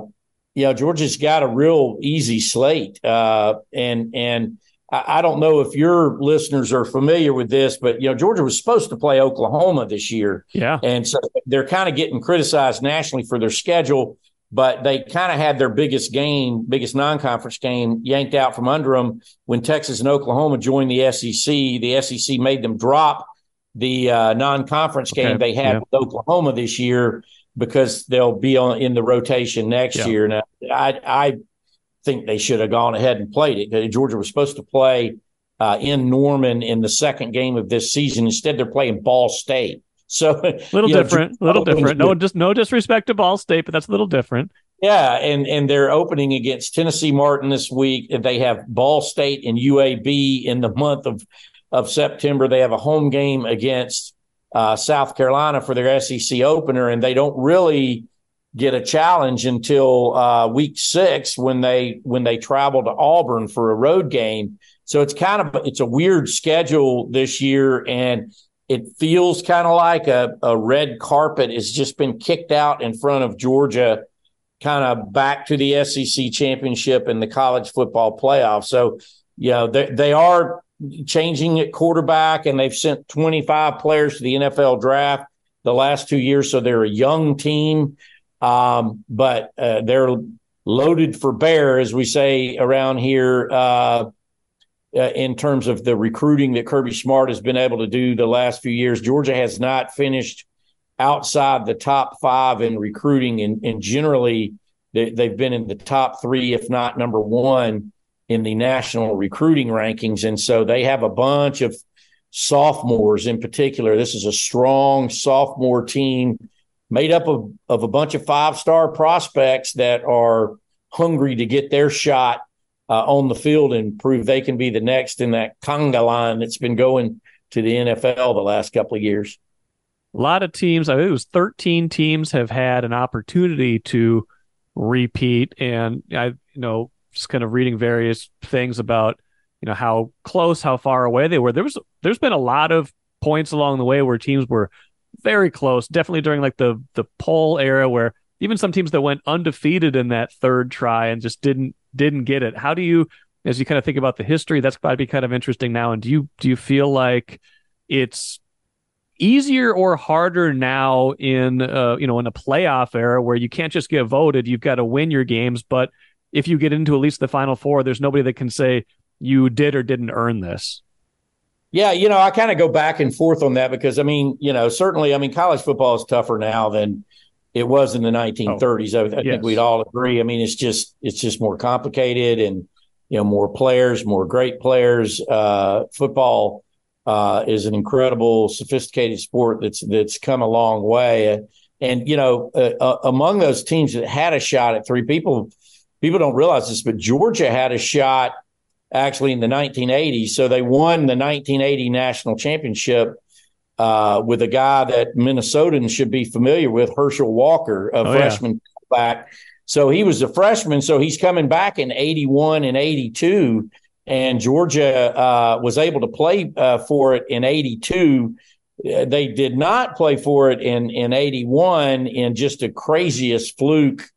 you 0.55 0.63
know, 0.63 0.73
Georgia's 0.73 1.17
got 1.17 1.43
a 1.43 1.47
real 1.47 1.97
easy 2.01 2.39
slate, 2.39 3.03
uh, 3.03 3.55
and 3.73 4.15
and 4.15 4.57
I, 4.91 5.19
I 5.19 5.21
don't 5.21 5.39
know 5.39 5.61
if 5.61 5.75
your 5.75 6.17
listeners 6.19 6.73
are 6.73 6.85
familiar 6.85 7.33
with 7.33 7.49
this, 7.49 7.77
but 7.77 8.01
you 8.01 8.09
know, 8.09 8.15
Georgia 8.15 8.43
was 8.43 8.57
supposed 8.57 8.89
to 8.89 8.97
play 8.97 9.21
Oklahoma 9.21 9.85
this 9.85 10.11
year, 10.11 10.45
yeah, 10.53 10.79
and 10.81 11.07
so 11.07 11.19
they're 11.45 11.67
kind 11.67 11.87
of 11.87 11.95
getting 11.95 12.21
criticized 12.21 12.81
nationally 12.81 13.23
for 13.23 13.37
their 13.39 13.51
schedule. 13.51 14.17
but 14.49 14.83
they 14.83 15.03
kind 15.03 15.31
of 15.31 15.37
had 15.37 15.59
their 15.59 15.69
biggest 15.69 16.13
game, 16.13 16.65
biggest 16.67 16.95
non-conference 16.95 17.57
game 17.57 17.99
yanked 18.03 18.33
out 18.33 18.55
from 18.55 18.67
under 18.69 18.93
them 18.95 19.19
when 19.45 19.61
Texas 19.61 19.99
and 19.99 20.07
Oklahoma 20.07 20.57
joined 20.57 20.89
the 20.89 21.11
SEC. 21.11 21.53
The 21.53 22.01
SEC 22.01 22.39
made 22.39 22.63
them 22.63 22.77
drop 22.77 23.27
the 23.77 24.11
uh, 24.11 24.33
non-conference 24.33 25.11
game 25.11 25.27
okay. 25.27 25.37
they 25.37 25.53
had 25.53 25.73
yeah. 25.73 25.79
with 25.79 25.93
Oklahoma 25.93 26.53
this 26.53 26.79
year 26.79 27.23
because 27.57 28.05
they'll 28.05 28.37
be 28.37 28.57
on 28.57 28.79
in 28.79 28.93
the 28.93 29.03
rotation 29.03 29.69
next 29.69 29.97
yeah. 29.97 30.07
year. 30.07 30.27
Now, 30.27 30.43
I, 30.71 30.99
I 31.05 31.37
think 32.05 32.25
they 32.25 32.37
should 32.37 32.59
have 32.59 32.71
gone 32.71 32.95
ahead 32.95 33.17
and 33.17 33.31
played 33.31 33.71
it. 33.71 33.89
Georgia 33.89 34.17
was 34.17 34.27
supposed 34.27 34.57
to 34.57 34.63
play 34.63 35.17
uh, 35.59 35.77
in 35.79 36.09
Norman 36.09 36.63
in 36.63 36.81
the 36.81 36.89
second 36.89 37.31
game 37.31 37.57
of 37.57 37.69
this 37.69 37.91
season. 37.91 38.25
Instead, 38.25 38.57
they're 38.57 38.65
playing 38.65 39.01
Ball 39.01 39.29
State. 39.29 39.83
So 40.09 40.41
little 40.71 40.87
different, 40.87 41.33
know, 41.41 41.47
little 41.47 41.65
different. 41.65 41.97
No, 41.97 42.15
just 42.15 42.33
no 42.33 42.53
disrespect 42.53 43.07
to 43.07 43.13
Ball 43.13 43.35
State, 43.35 43.65
but 43.65 43.73
that's 43.73 43.89
a 43.89 43.91
little 43.91 44.07
different. 44.07 44.53
Yeah, 44.81 45.15
and 45.15 45.45
and 45.45 45.69
they're 45.69 45.91
opening 45.91 46.31
against 46.31 46.73
Tennessee 46.73 47.11
Martin 47.11 47.49
this 47.49 47.69
week. 47.69 48.09
They 48.17 48.39
have 48.39 48.65
Ball 48.69 49.01
State 49.01 49.43
and 49.43 49.57
UAB 49.57 50.45
in 50.45 50.61
the 50.61 50.73
month 50.73 51.07
of 51.07 51.25
of 51.71 51.89
September. 51.89 52.47
They 52.47 52.59
have 52.59 52.71
a 52.71 52.77
home 52.77 53.09
game 53.09 53.45
against 53.45 54.13
uh, 54.53 54.75
South 54.75 55.15
Carolina 55.15 55.61
for 55.61 55.73
their 55.73 55.99
SEC 55.99 56.41
opener, 56.41 56.89
and 56.89 57.01
they 57.03 57.13
don't 57.13 57.37
really 57.37 58.05
get 58.55 58.73
a 58.73 58.83
challenge 58.83 59.45
until 59.45 60.15
uh, 60.15 60.47
week 60.47 60.77
six 60.77 61.37
when 61.37 61.61
they 61.61 61.99
when 62.03 62.23
they 62.23 62.37
travel 62.37 62.83
to 62.83 62.89
Auburn 62.89 63.47
for 63.47 63.71
a 63.71 63.75
road 63.75 64.09
game. 64.09 64.57
So 64.85 65.01
it's 65.01 65.13
kind 65.13 65.41
of 65.41 65.65
it's 65.65 65.79
a 65.79 65.85
weird 65.85 66.29
schedule 66.29 67.09
this 67.09 67.41
year, 67.41 67.85
and 67.87 68.33
it 68.69 68.87
feels 68.97 69.41
kind 69.41 69.67
of 69.67 69.75
like 69.75 70.07
a, 70.07 70.37
a 70.43 70.57
red 70.57 70.99
carpet 70.99 71.51
has 71.51 71.71
just 71.71 71.97
been 71.97 72.19
kicked 72.19 72.51
out 72.51 72.81
in 72.81 72.97
front 72.97 73.23
of 73.23 73.37
Georgia, 73.37 74.03
kind 74.61 74.83
of 74.83 75.13
back 75.13 75.45
to 75.47 75.57
the 75.57 75.83
SEC 75.85 76.31
championship 76.31 77.07
and 77.07 77.21
the 77.21 77.27
college 77.27 77.71
football 77.71 78.17
playoff. 78.17 78.65
So, 78.65 78.99
you 79.37 79.51
know, 79.51 79.67
they, 79.67 79.89
they 79.89 80.13
are 80.13 80.61
changing 81.05 81.59
at 81.59 81.71
quarterback, 81.71 82.45
and 82.45 82.59
they've 82.59 82.75
sent 82.75 83.07
25 83.07 83.79
players 83.79 84.17
to 84.17 84.23
the 84.23 84.35
NFL 84.35 84.81
draft 84.81 85.25
the 85.63 85.73
last 85.73 86.09
two 86.09 86.17
years. 86.17 86.51
So 86.51 86.59
they're 86.59 86.83
a 86.83 86.89
young 86.89 87.37
team, 87.37 87.97
um, 88.41 89.03
but 89.09 89.51
uh, 89.57 89.81
they're 89.81 90.15
loaded 90.65 91.19
for 91.19 91.31
bear, 91.31 91.79
as 91.79 91.93
we 91.93 92.05
say 92.05 92.57
around 92.57 92.97
here. 92.97 93.49
Uh, 93.51 94.05
uh, 94.95 95.11
in 95.15 95.35
terms 95.35 95.67
of 95.67 95.83
the 95.83 95.95
recruiting 95.95 96.53
that 96.53 96.65
Kirby 96.65 96.93
Smart 96.93 97.29
has 97.29 97.41
been 97.41 97.57
able 97.57 97.79
to 97.79 97.87
do 97.87 98.15
the 98.15 98.25
last 98.25 98.61
few 98.61 98.71
years. 98.71 99.01
Georgia 99.01 99.35
has 99.35 99.59
not 99.59 99.93
finished 99.93 100.47
outside 100.97 101.65
the 101.65 101.73
top 101.73 102.19
five 102.21 102.61
in 102.61 102.79
recruiting, 102.79 103.41
and, 103.41 103.63
and 103.65 103.81
generally 103.81 104.53
they, 104.93 105.11
they've 105.11 105.35
been 105.35 105.53
in 105.53 105.67
the 105.67 105.75
top 105.75 106.21
three, 106.21 106.53
if 106.53 106.69
not 106.69 106.97
number 106.97 107.19
one, 107.19 107.91
in 108.29 108.43
the 108.43 108.55
national 108.55 109.15
recruiting 109.15 109.67
rankings. 109.67 110.27
And 110.27 110.39
so 110.39 110.63
they 110.63 110.83
have 110.83 111.03
a 111.03 111.09
bunch 111.09 111.61
of 111.61 111.75
sophomores 112.29 113.25
in 113.25 113.39
particular. 113.39 113.95
This 113.95 114.15
is 114.15 114.25
a 114.25 114.31
strong 114.31 115.09
sophomore 115.09 115.85
team 115.85 116.49
made 116.89 117.11
up 117.11 117.27
of, 117.27 117.51
of 117.69 117.83
a 117.83 117.87
bunch 117.87 118.15
of 118.15 118.25
five 118.25 118.57
star 118.57 118.89
prospects 118.89 119.73
that 119.73 120.03
are 120.03 120.57
hungry 120.89 121.35
to 121.35 121.45
get 121.45 121.69
their 121.69 121.89
shot 121.89 122.41
uh, 122.89 123.03
on 123.05 123.27
the 123.27 123.35
field 123.35 123.73
and 123.73 123.99
prove 123.99 124.25
they 124.25 124.41
can 124.41 124.57
be 124.57 124.69
the 124.69 124.81
next 124.81 125.21
in 125.21 125.31
that 125.31 125.59
conga 125.61 126.05
line 126.05 126.39
that's 126.39 126.57
been 126.57 126.75
going 126.75 127.21
to 127.51 127.61
the 127.61 127.73
NFL 127.73 128.35
the 128.35 128.41
last 128.41 128.73
couple 128.73 128.97
of 128.97 129.03
years. 129.03 129.37
A 130.13 130.21
lot 130.21 130.43
of 130.43 130.51
teams, 130.51 130.89
I 130.89 130.95
think 130.95 131.09
it 131.09 131.11
was 131.11 131.25
13 131.25 131.89
teams, 131.89 132.31
have 132.31 132.49
had 132.49 132.85
an 132.85 132.93
opportunity 132.93 133.79
to 133.79 134.25
repeat. 134.75 135.53
And 135.59 136.03
I, 136.11 136.25
you 136.25 136.37
know, 136.55 136.91
just 137.17 137.29
kind 137.29 137.43
of 137.43 137.53
reading 137.53 137.77
various 137.77 138.29
things 138.43 138.79
about, 138.79 139.19
you 139.61 139.67
know, 139.67 139.73
how 139.73 140.11
close, 140.23 140.61
how 140.61 140.77
far 140.77 141.05
away 141.05 141.27
they 141.27 141.39
were. 141.39 141.51
There 141.51 141.63
was, 141.63 141.77
there's 142.03 142.19
been 142.19 142.31
a 142.31 142.37
lot 142.37 142.71
of 142.71 142.91
points 143.21 143.51
along 143.51 143.77
the 143.77 143.85
way 143.85 144.01
where 144.01 144.17
teams 144.17 144.47
were 144.47 144.69
very 145.21 145.51
close. 145.51 145.87
Definitely 145.87 146.21
during 146.21 146.41
like 146.41 146.57
the 146.57 146.81
the 146.93 147.05
poll 147.17 147.59
era, 147.59 147.89
where 147.89 148.13
even 148.39 148.57
some 148.57 148.71
teams 148.71 148.91
that 148.91 149.01
went 149.01 149.21
undefeated 149.25 149.95
in 149.95 150.09
that 150.09 150.31
third 150.33 150.71
try 150.71 151.07
and 151.07 151.21
just 151.21 151.41
didn't 151.41 151.75
didn't 151.95 152.25
get 152.25 152.43
it. 152.43 152.57
How 152.57 152.73
do 152.73 152.81
you, 152.81 153.07
as 153.45 153.59
you 153.59 153.65
kind 153.65 153.77
of 153.77 153.85
think 153.85 153.97
about 153.97 154.17
the 154.17 154.23
history, 154.23 154.59
that's 154.59 154.77
got 154.77 154.91
to 154.91 154.97
be 154.97 155.07
kind 155.07 155.25
of 155.25 155.33
interesting 155.33 155.73
now. 155.73 155.91
And 155.91 156.01
do 156.01 156.09
you 156.09 156.29
do 156.39 156.49
you 156.49 156.55
feel 156.55 156.91
like 156.91 157.41
it's 157.89 158.39
easier 159.19 159.73
or 159.73 159.95
harder 159.95 160.53
now 160.53 161.11
in 161.11 161.61
uh, 161.61 161.95
you 161.97 162.07
know 162.07 162.19
in 162.19 162.27
a 162.27 162.31
playoff 162.31 162.93
era 162.95 163.21
where 163.21 163.35
you 163.35 163.49
can't 163.49 163.73
just 163.73 163.89
get 163.89 164.03
voted, 164.05 164.47
you've 164.47 164.61
got 164.61 164.75
to 164.75 164.85
win 164.85 165.11
your 165.11 165.23
games, 165.23 165.63
but 165.63 165.89
if 166.31 166.47
you 166.47 166.57
get 166.57 166.73
into 166.73 166.95
at 166.95 166.99
least 166.99 167.19
the 167.19 167.27
final 167.27 167.55
four, 167.55 167.83
there's 167.83 168.01
nobody 168.01 168.23
that 168.23 168.33
can 168.33 168.49
say 168.49 168.85
you 169.19 169.49
did 169.49 169.75
or 169.75 169.83
didn't 169.83 170.11
earn 170.11 170.39
this. 170.39 170.81
Yeah, 171.71 171.91
you 171.91 172.07
know, 172.07 172.17
I 172.17 172.31
kind 172.31 172.49
of 172.49 172.57
go 172.57 172.69
back 172.69 172.99
and 172.99 173.13
forth 173.13 173.43
on 173.43 173.55
that 173.55 173.71
because 173.71 173.99
I 173.99 174.03
mean, 174.03 174.37
you 174.39 174.53
know, 174.53 174.69
certainly, 174.69 175.13
I 175.13 175.17
mean, 175.17 175.33
college 175.33 175.61
football 175.61 175.95
is 175.95 176.05
tougher 176.05 176.37
now 176.37 176.69
than 176.69 177.03
it 177.53 177.67
was 177.67 177.95
in 177.95 178.03
the 178.03 178.09
1930s. 178.09 178.93
Oh, 178.93 178.99
I, 178.99 179.19
I 179.19 179.21
yes. 179.21 179.33
think 179.33 179.43
we'd 179.43 179.57
all 179.57 179.81
agree. 179.81 180.19
I 180.19 180.23
mean, 180.23 180.41
it's 180.41 180.55
just 180.55 180.95
it's 181.01 181.19
just 181.19 181.41
more 181.41 181.57
complicated 181.57 182.39
and 182.39 182.67
you 183.09 183.17
know 183.17 183.23
more 183.23 183.51
players, 183.51 184.05
more 184.05 184.25
great 184.25 184.59
players. 184.59 185.21
Uh, 185.21 185.83
football 185.93 186.63
uh, 187.05 187.45
is 187.47 187.65
an 187.65 187.73
incredible, 187.73 188.49
sophisticated 188.49 189.19
sport 189.19 189.59
that's 189.61 189.85
that's 189.85 190.19
come 190.19 190.41
a 190.41 190.47
long 190.47 190.83
way. 190.83 191.39
And 191.81 192.07
you 192.07 192.17
know, 192.17 192.51
uh, 192.55 192.73
uh 192.79 192.97
among 193.03 193.39
those 193.39 193.63
teams 193.63 193.93
that 193.93 194.07
had 194.07 194.33
a 194.33 194.39
shot 194.39 194.75
at 194.75 194.85
three 194.85 195.03
people, 195.03 195.49
people 196.01 196.19
don't 196.19 196.35
realize 196.35 196.69
this, 196.69 196.81
but 196.81 196.97
Georgia 196.97 197.49
had 197.49 197.71
a 197.71 197.77
shot 197.77 198.33
actually 198.93 199.31
in 199.31 199.39
the 199.39 199.47
1980s. 199.47 200.29
So 200.29 200.47
they 200.47 200.61
won 200.61 201.01
the 201.01 201.15
1980 201.15 201.89
national 201.89 202.37
championship 202.37 203.15
uh, 203.77 204.21
with 204.25 204.41
a 204.41 204.47
guy 204.47 204.85
that 204.85 205.15
Minnesotans 205.15 205.91
should 205.91 206.11
be 206.11 206.25
familiar 206.25 206.71
with, 206.71 206.95
Herschel 206.95 207.33
Walker, 207.33 207.89
a 207.89 207.99
oh, 207.99 208.11
freshman 208.13 208.53
yeah. 208.53 208.97
back. 208.97 209.33
So 209.65 209.89
he 209.89 210.03
was 210.03 210.21
a 210.21 210.29
freshman. 210.29 210.81
So 210.81 210.99
he's 210.99 211.17
coming 211.17 211.47
back 211.47 211.77
in 211.77 211.91
81 211.91 212.63
and 212.63 212.77
82. 212.77 213.69
And 214.07 214.39
Georgia 214.39 215.17
uh, 215.17 215.59
was 215.61 215.77
able 215.77 216.01
to 216.01 216.07
play 216.07 216.51
uh, 216.55 216.77
for 216.79 217.15
it 217.15 217.25
in 217.27 217.43
82. 217.43 218.35
Uh, 218.79 219.05
they 219.05 219.27
did 219.27 219.57
not 219.57 219.97
play 219.97 220.15
for 220.15 220.49
it 220.49 220.61
in, 220.61 220.89
in 220.89 221.11
81 221.11 222.07
in 222.07 222.33
just 222.33 222.61
the 222.61 222.69
craziest 222.69 223.57
fluke 223.57 224.09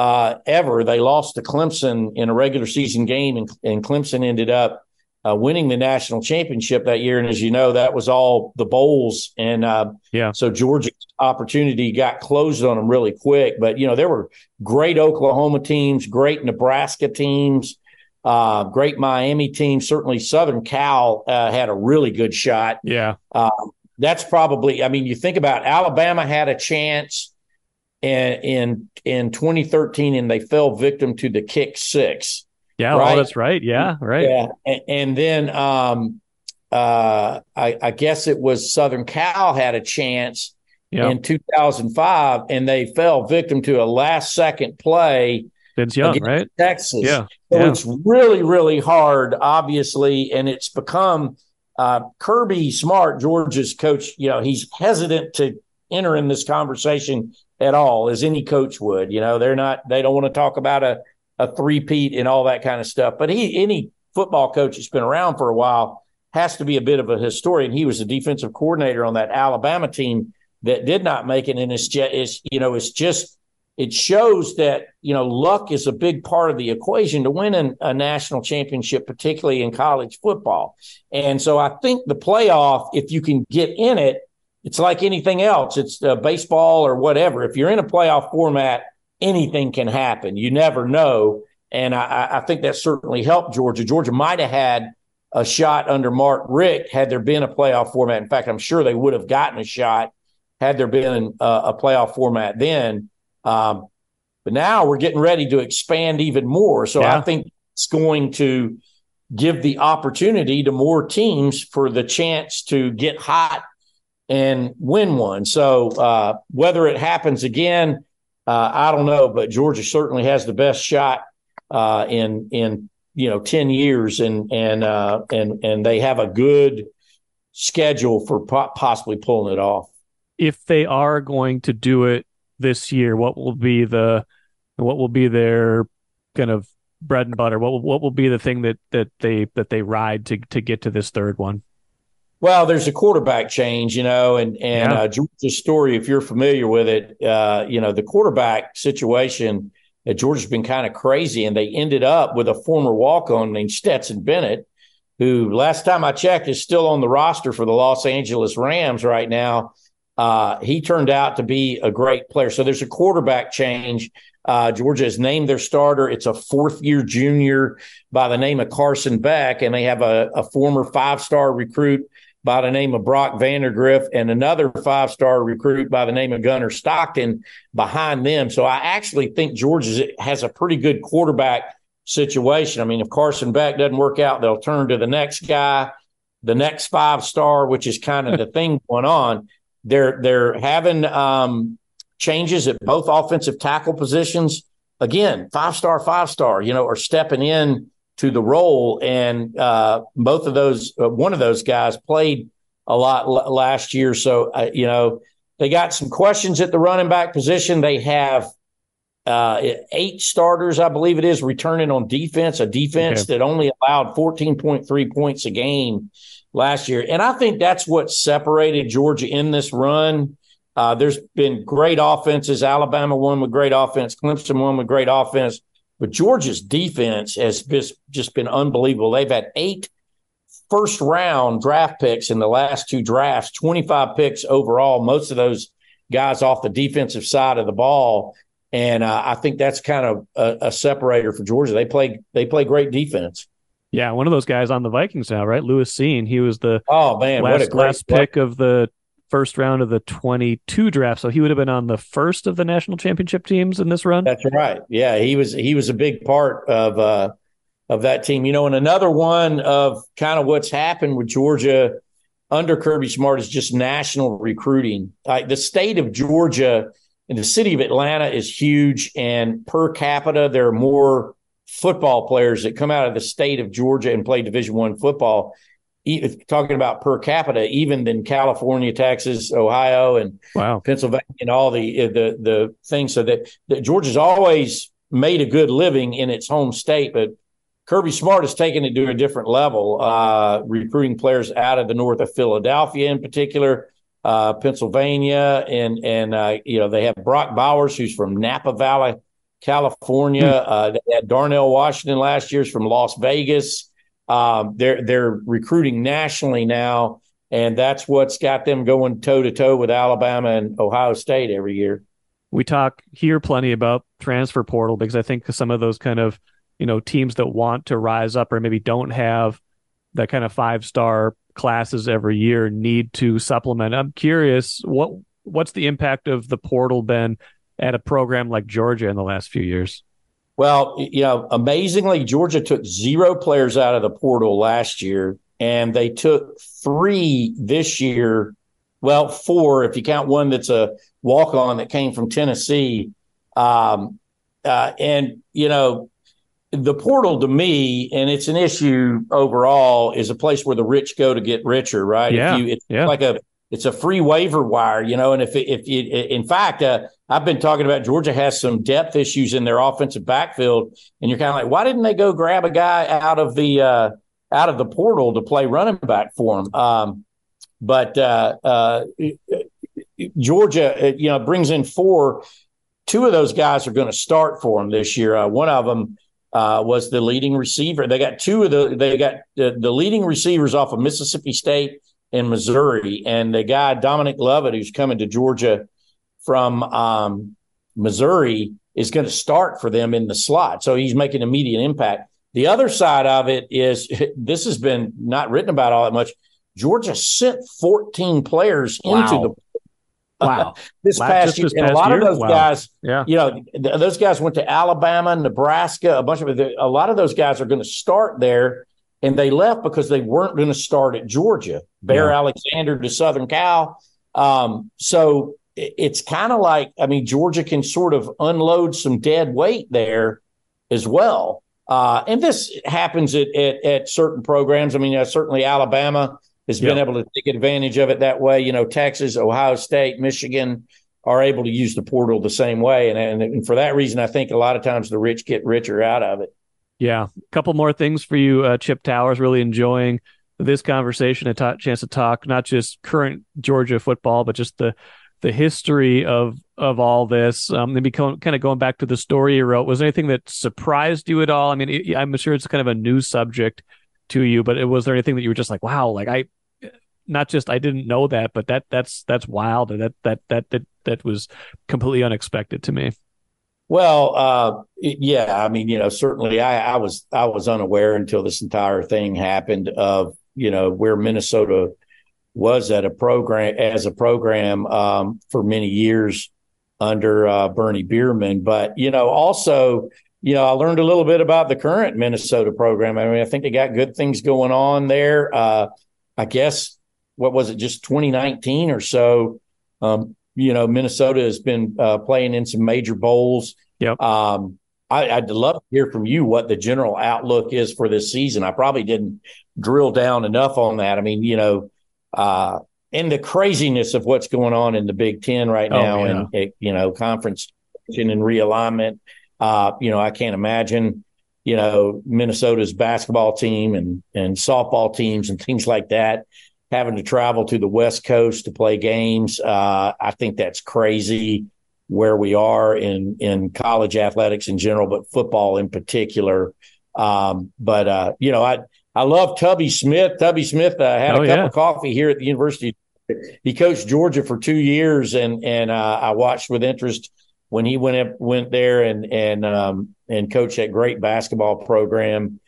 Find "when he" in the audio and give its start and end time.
537.68-537.96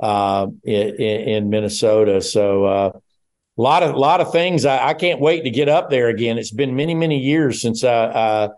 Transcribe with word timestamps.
uh, 0.00 0.46
in, 0.62 0.94
in 1.00 1.50
Minnesota. 1.50 2.20
So. 2.22 3.00
A 3.62 3.70
lot 3.72 3.84
of 3.84 3.94
lot 3.94 4.20
of 4.20 4.32
things. 4.32 4.64
I, 4.66 4.88
I 4.88 4.94
can't 4.94 5.20
wait 5.20 5.44
to 5.44 5.50
get 5.50 5.68
up 5.68 5.88
there 5.88 6.08
again. 6.08 6.36
It's 6.36 6.50
been 6.50 6.74
many 6.74 6.96
many 6.96 7.20
years 7.20 7.62
since 7.62 7.84
I 7.84 8.06
I, 8.06 8.48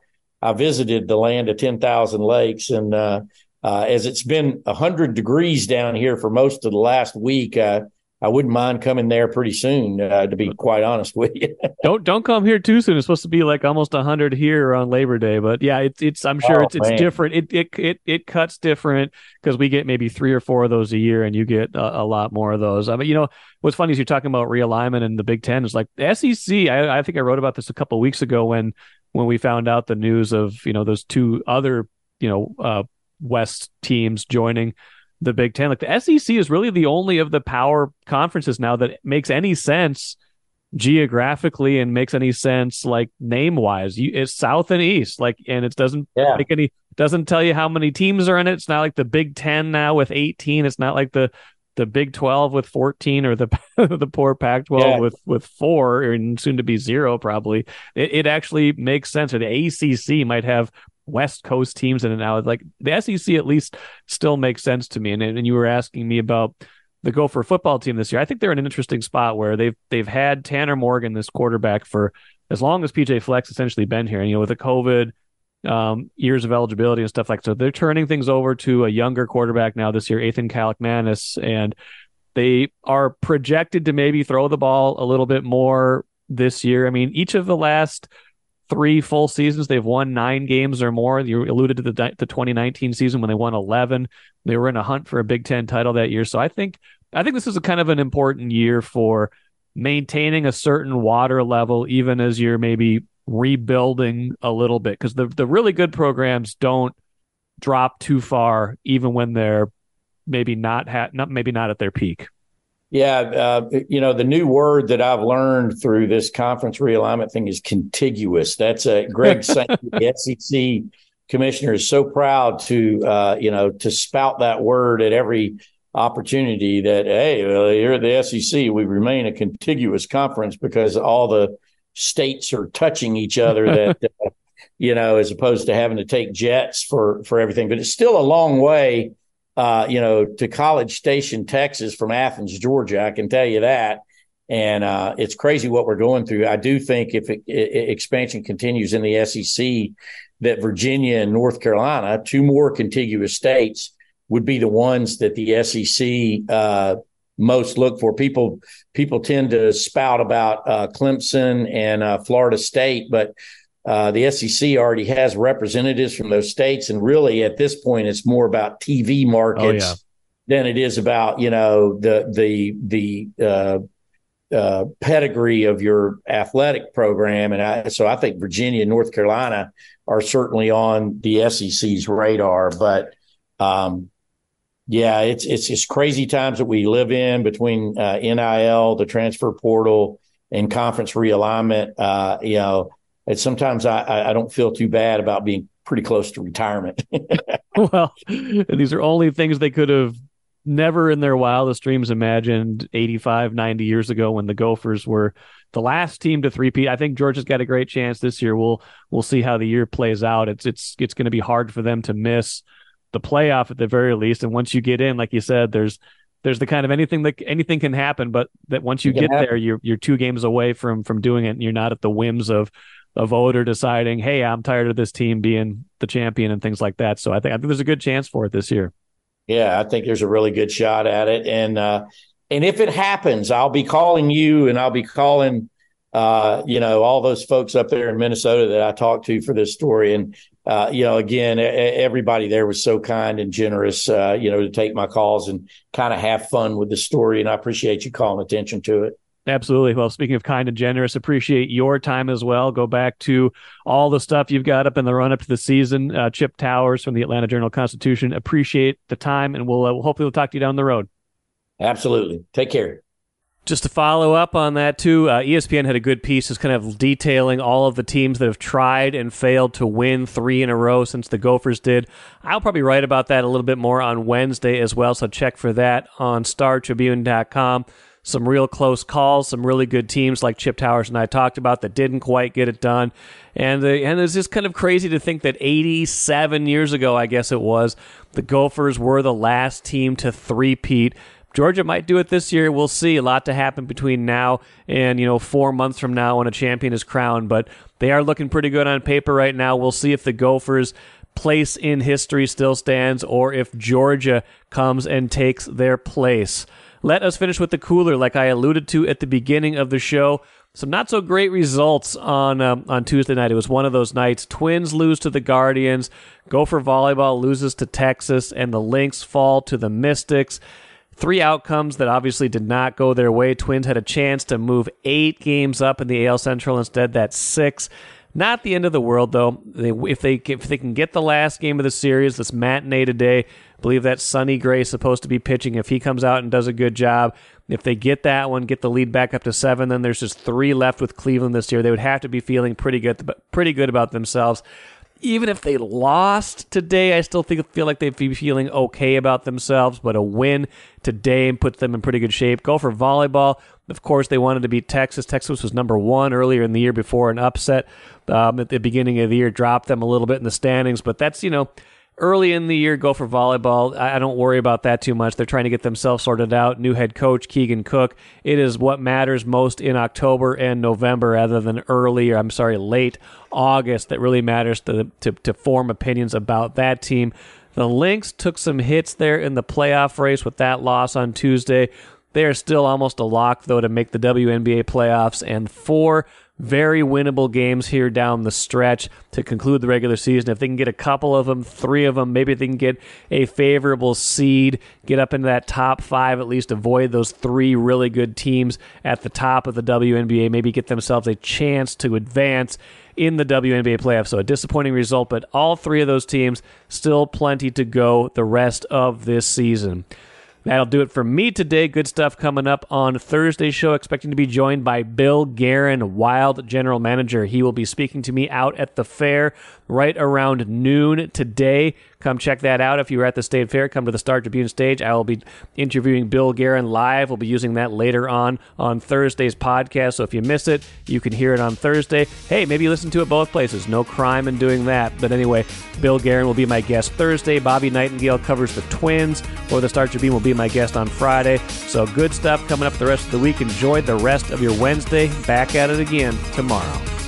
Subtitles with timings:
[0.41, 3.21] I visited the land of ten thousand lakes, and uh,
[3.63, 7.83] uh, as it's been hundred degrees down here for most of the last week, uh,
[8.25, 10.01] I wouldn't mind coming there pretty soon.
[10.01, 11.55] Uh, to be quite honest with you.
[11.83, 12.97] Don't don't come here too soon.
[12.97, 16.25] It's supposed to be like almost hundred here on Labor Day, but yeah, it's it's.
[16.25, 16.97] I'm sure Oh, it's it's man.
[16.99, 17.35] different.
[17.35, 20.95] It it it it cuts different because we get maybe three or four of those
[20.95, 22.89] a year, and you get a, a lot more of those.
[22.89, 23.29] I mean, you know,
[23.61, 26.69] what's funny is you're talking about realignment and the Big Ten is like the SEC.
[26.69, 28.73] I, I think I wrote about this a couple of weeks ago when
[29.13, 31.87] when we found out the news of you know those two other
[32.21, 32.83] you know uh,
[33.21, 34.73] West teams joining
[35.21, 35.69] the Big Ten.
[35.71, 39.55] Like the SEC is really the only of the power conferences now that makes any
[39.55, 40.17] sense
[40.75, 43.99] geographically and makes any sense like name wise.
[43.99, 46.37] You it's South and East, like, and it doesn't Yeah.
[46.37, 48.53] make any doesn't tell you how many teams are in it.
[48.53, 50.67] It's not like the Big Ten now with eighteen.
[50.67, 51.31] It's not like the
[51.77, 54.99] the Big Twelve with fourteen or the the poor Pac twelve Yeah.
[55.01, 57.67] with with four and soon to be zero probably.
[57.95, 59.33] It, it actually makes sense.
[59.35, 60.71] Or the ACC might have
[61.07, 62.41] West Coast teams in it now.
[62.41, 65.13] Like the SEC at least still makes sense to me.
[65.13, 66.55] And and you were asking me about
[67.03, 68.21] the Gopher football team this year.
[68.21, 71.85] I think they're in an interesting spot where they've they've had Tanner Morgan, this quarterback,
[71.85, 72.13] for
[72.51, 74.21] as long as PJ Fleck's essentially been here.
[74.21, 75.13] And you know, with the COVID
[75.69, 79.27] um, years of eligibility and stuff like so, they're turning things over to a younger
[79.27, 81.75] quarterback now this year, Athan Kaliakmanis, and
[82.35, 86.87] they are projected to maybe throw the ball a little bit more this year.
[86.87, 88.09] I mean, each of the last
[88.75, 91.21] three full seasons, they've won nine games or more.
[91.21, 94.09] You alluded to the, the 2019 season when they won 11.
[94.45, 96.25] They were in a hunt for a Big Ten title that year.
[96.25, 96.79] So I think
[97.13, 99.31] I think this is a kind of an important year for
[99.75, 105.27] maintaining a certain water level, even as you're maybe rebuilding a little bit, because the
[105.27, 106.95] the really good programs don't
[107.61, 109.71] drop too far, even when they're
[110.27, 112.27] maybe not ha- not maybe not at their peak.
[112.95, 117.49] Yeah, uh, you know the new word that I've learned through this conference realignment thing
[117.49, 118.55] is contiguous.
[118.55, 120.85] That's a Greg Sankey, the SEC
[121.29, 125.57] commissioner, is so proud to uh, you know to spout that word at every
[125.93, 126.83] opportunity.
[126.83, 131.59] That hey, well, here at the SEC, we remain a contiguous conference because all the
[131.95, 133.67] states are touching each other.
[133.67, 134.31] That uh,
[134.79, 137.69] you know, as opposed to having to take jets for for everything.
[137.69, 139.17] But it's still a long way,
[139.57, 143.05] uh, you know, to College Station, Texas, from Athens, Georgia.
[143.05, 144.01] I can tell you that.
[144.49, 146.47] And uh, it's crazy what we're going through.
[146.47, 149.95] I do think if it, it, expansion continues in the SEC,
[150.41, 153.93] that Virginia and North Carolina, two more contiguous states,
[154.29, 156.97] would be the ones that the SEC uh,
[157.39, 158.15] most look for.
[158.15, 158.61] People
[158.93, 163.33] people tend to spout about uh, Clemson and uh, Florida State, but
[163.87, 168.27] uh, the SEC already has representatives from those states, and really at this point, it's
[168.27, 169.95] more about TV markets oh, yeah.
[170.47, 173.79] than it is about you know the the the uh,
[174.55, 177.53] uh, pedigree of your athletic program.
[177.53, 179.73] And I, so I think Virginia and North Carolina
[180.07, 182.71] are certainly on the SEC's radar.
[182.71, 183.15] But
[183.59, 184.11] um,
[184.87, 189.53] yeah, it's it's it's crazy times that we live in between uh, NIL, the transfer
[189.53, 190.21] portal,
[190.51, 191.93] and conference realignment.
[191.99, 192.91] Uh, you know,
[193.27, 197.05] and sometimes I, I don't feel too bad about being pretty close to retirement.
[197.77, 200.17] well, these are only things they could have
[200.65, 205.35] never in their wildest dreams imagined 85, 90 years ago when the Gophers were
[205.73, 206.89] the last team to three-peat.
[206.89, 208.57] I think Georgia's got a great chance this year.
[208.57, 210.49] We'll we'll see how the year plays out.
[210.49, 212.63] It's it's it's going to be hard for them to miss
[213.13, 214.43] the playoff at the very least.
[214.43, 215.99] And once you get in, like you said, there's
[216.45, 219.47] there's the kind of anything that anything can happen, but that once you get happen.
[219.47, 222.11] there, you're you're two games away from from doing it, and you're not at the
[222.11, 222.71] whims of
[223.17, 226.97] a voter deciding, hey, I'm tired of this team being the champion and things like
[226.97, 227.19] that.
[227.19, 228.93] So I think I think there's a good chance for it this year.
[229.47, 232.07] Yeah, I think there's a really good shot at it, and uh,
[232.51, 235.69] and if it happens, I'll be calling you, and I'll be calling,
[236.15, 239.55] uh, you know, all those folks up there in Minnesota that I talked to for
[239.55, 244.37] this story, and uh, you know, again, everybody there was so kind and generous, uh,
[244.41, 247.49] you know, to take my calls and kind of have fun with the story, and
[247.49, 249.21] I appreciate you calling attention to it.
[249.47, 249.95] Absolutely.
[249.95, 252.73] Well, speaking of kind and generous, appreciate your time as well.
[252.73, 253.53] Go back to
[253.85, 256.17] all the stuff you've got up in the run up to the season.
[256.17, 258.33] Uh, Chip Towers from the Atlanta Journal Constitution.
[258.33, 261.09] Appreciate the time, and we'll, uh, hopefully we'll talk to you down the road.
[261.79, 262.45] Absolutely.
[262.55, 263.03] Take care.
[263.67, 266.75] Just to follow up on that too, uh, ESPN had a good piece, just kind
[266.75, 270.69] of detailing all of the teams that have tried and failed to win three in
[270.69, 272.07] a row since the Gophers did.
[272.43, 275.57] I'll probably write about that a little bit more on Wednesday as well, so check
[275.57, 277.87] for that on StarTribune.com
[278.25, 281.83] some real close calls, some really good teams like Chip Towers and I talked about
[281.83, 283.13] that didn't quite get it done.
[283.55, 287.27] And, uh, and it's just kind of crazy to think that 87 years ago, I
[287.27, 287.97] guess it was,
[288.33, 291.15] the Gophers were the last team to three-peat.
[291.53, 292.73] Georgia might do it this year.
[292.73, 293.17] We'll see.
[293.17, 296.51] A lot to happen between now and you know four months from now when a
[296.51, 297.49] champion is crowned.
[297.49, 297.69] But
[298.01, 299.77] they are looking pretty good on paper right now.
[299.77, 300.95] We'll see if the Gophers'
[301.37, 306.67] place in history still stands or if Georgia comes and takes their place.
[307.05, 309.99] Let us finish with the cooler, like I alluded to at the beginning of the
[309.99, 310.41] show.
[310.73, 313.53] Some not so great results on um, on Tuesday night.
[313.53, 314.47] It was one of those nights.
[314.47, 316.09] Twins lose to the Guardians.
[316.49, 320.61] Gopher Volleyball loses to Texas, and the Lynx fall to the Mystics.
[321.15, 323.55] Three outcomes that obviously did not go their way.
[323.55, 326.79] Twins had a chance to move eight games up in the AL Central.
[326.79, 327.91] Instead, that's six.
[328.37, 329.63] Not the end of the world, though.
[329.65, 333.05] They, if they if they can get the last game of the series, this matinee
[333.05, 333.47] today,
[333.81, 335.77] believe that Sonny Gray is supposed to be pitching.
[335.77, 337.37] If he comes out and does a good job,
[337.69, 340.39] if they get that one, get the lead back up to seven, then there's just
[340.39, 341.81] three left with Cleveland this year.
[341.81, 344.65] They would have to be feeling pretty good, pretty good about themselves.
[345.21, 349.45] Even if they lost today, I still think feel like they'd be feeling okay about
[349.45, 350.01] themselves.
[350.01, 350.67] But a win
[351.03, 352.65] today puts them in pretty good shape.
[352.65, 353.61] Gopher volleyball.
[353.89, 355.27] Of course, they wanted to beat Texas.
[355.27, 357.87] Texas was number one earlier in the year before an upset
[358.29, 361.03] um, at the beginning of the year, dropped them a little bit in the standings.
[361.03, 361.69] But that's you know
[362.17, 363.97] early in the year, Gopher volleyball.
[363.97, 365.37] I don't worry about that too much.
[365.37, 366.81] They're trying to get themselves sorted out.
[366.81, 368.17] New head coach Keegan Cook.
[368.43, 372.79] It is what matters most in October and November, rather than early or I'm sorry,
[372.79, 373.19] late
[373.53, 374.09] August.
[374.09, 377.33] That really matters to to, to form opinions about that team.
[377.75, 381.89] The Lynx took some hits there in the playoff race with that loss on Tuesday.
[382.35, 386.27] They are still almost a lock, though, to make the WNBA playoffs, and four
[386.59, 390.51] very winnable games here down the stretch to conclude the regular season.
[390.51, 393.01] If they can get a couple of them, three of them, maybe they can get
[393.31, 398.09] a favorable seed, get up into that top five, at least avoid those three really
[398.09, 402.79] good teams at the top of the WNBA, maybe get themselves a chance to advance
[403.17, 404.29] in the WNBA playoffs.
[404.29, 408.45] So a disappointing result, but all three of those teams still plenty to go the
[408.45, 410.05] rest of this season.
[410.65, 411.89] That'll do it for me today.
[411.89, 413.93] Good stuff coming up on Thursday's show.
[413.93, 417.45] Expecting to be joined by Bill Guerin, Wild General Manager.
[417.45, 419.53] He will be speaking to me out at the fair
[419.89, 421.95] right around noon today.
[422.25, 423.01] Come check that out.
[423.01, 425.03] If you were at the State Fair, come to the Star Tribune stage.
[425.03, 425.43] I will be
[425.77, 427.29] interviewing Bill Guerin live.
[427.29, 430.15] We'll be using that later on on Thursday's podcast.
[430.15, 432.25] So if you miss it, you can hear it on Thursday.
[432.49, 433.89] Hey, maybe listen to it both places.
[433.89, 435.13] No crime in doing that.
[435.21, 435.67] But anyway,
[436.01, 437.59] Bill Guerin will be my guest Thursday.
[437.59, 441.59] Bobby Nightengale covers the Twins, or the Star Tribune will be my guest on Friday.
[441.69, 443.61] So good stuff coming up the rest of the week.
[443.61, 445.29] Enjoy the rest of your Wednesday.
[445.43, 447.24] Back at it again tomorrow.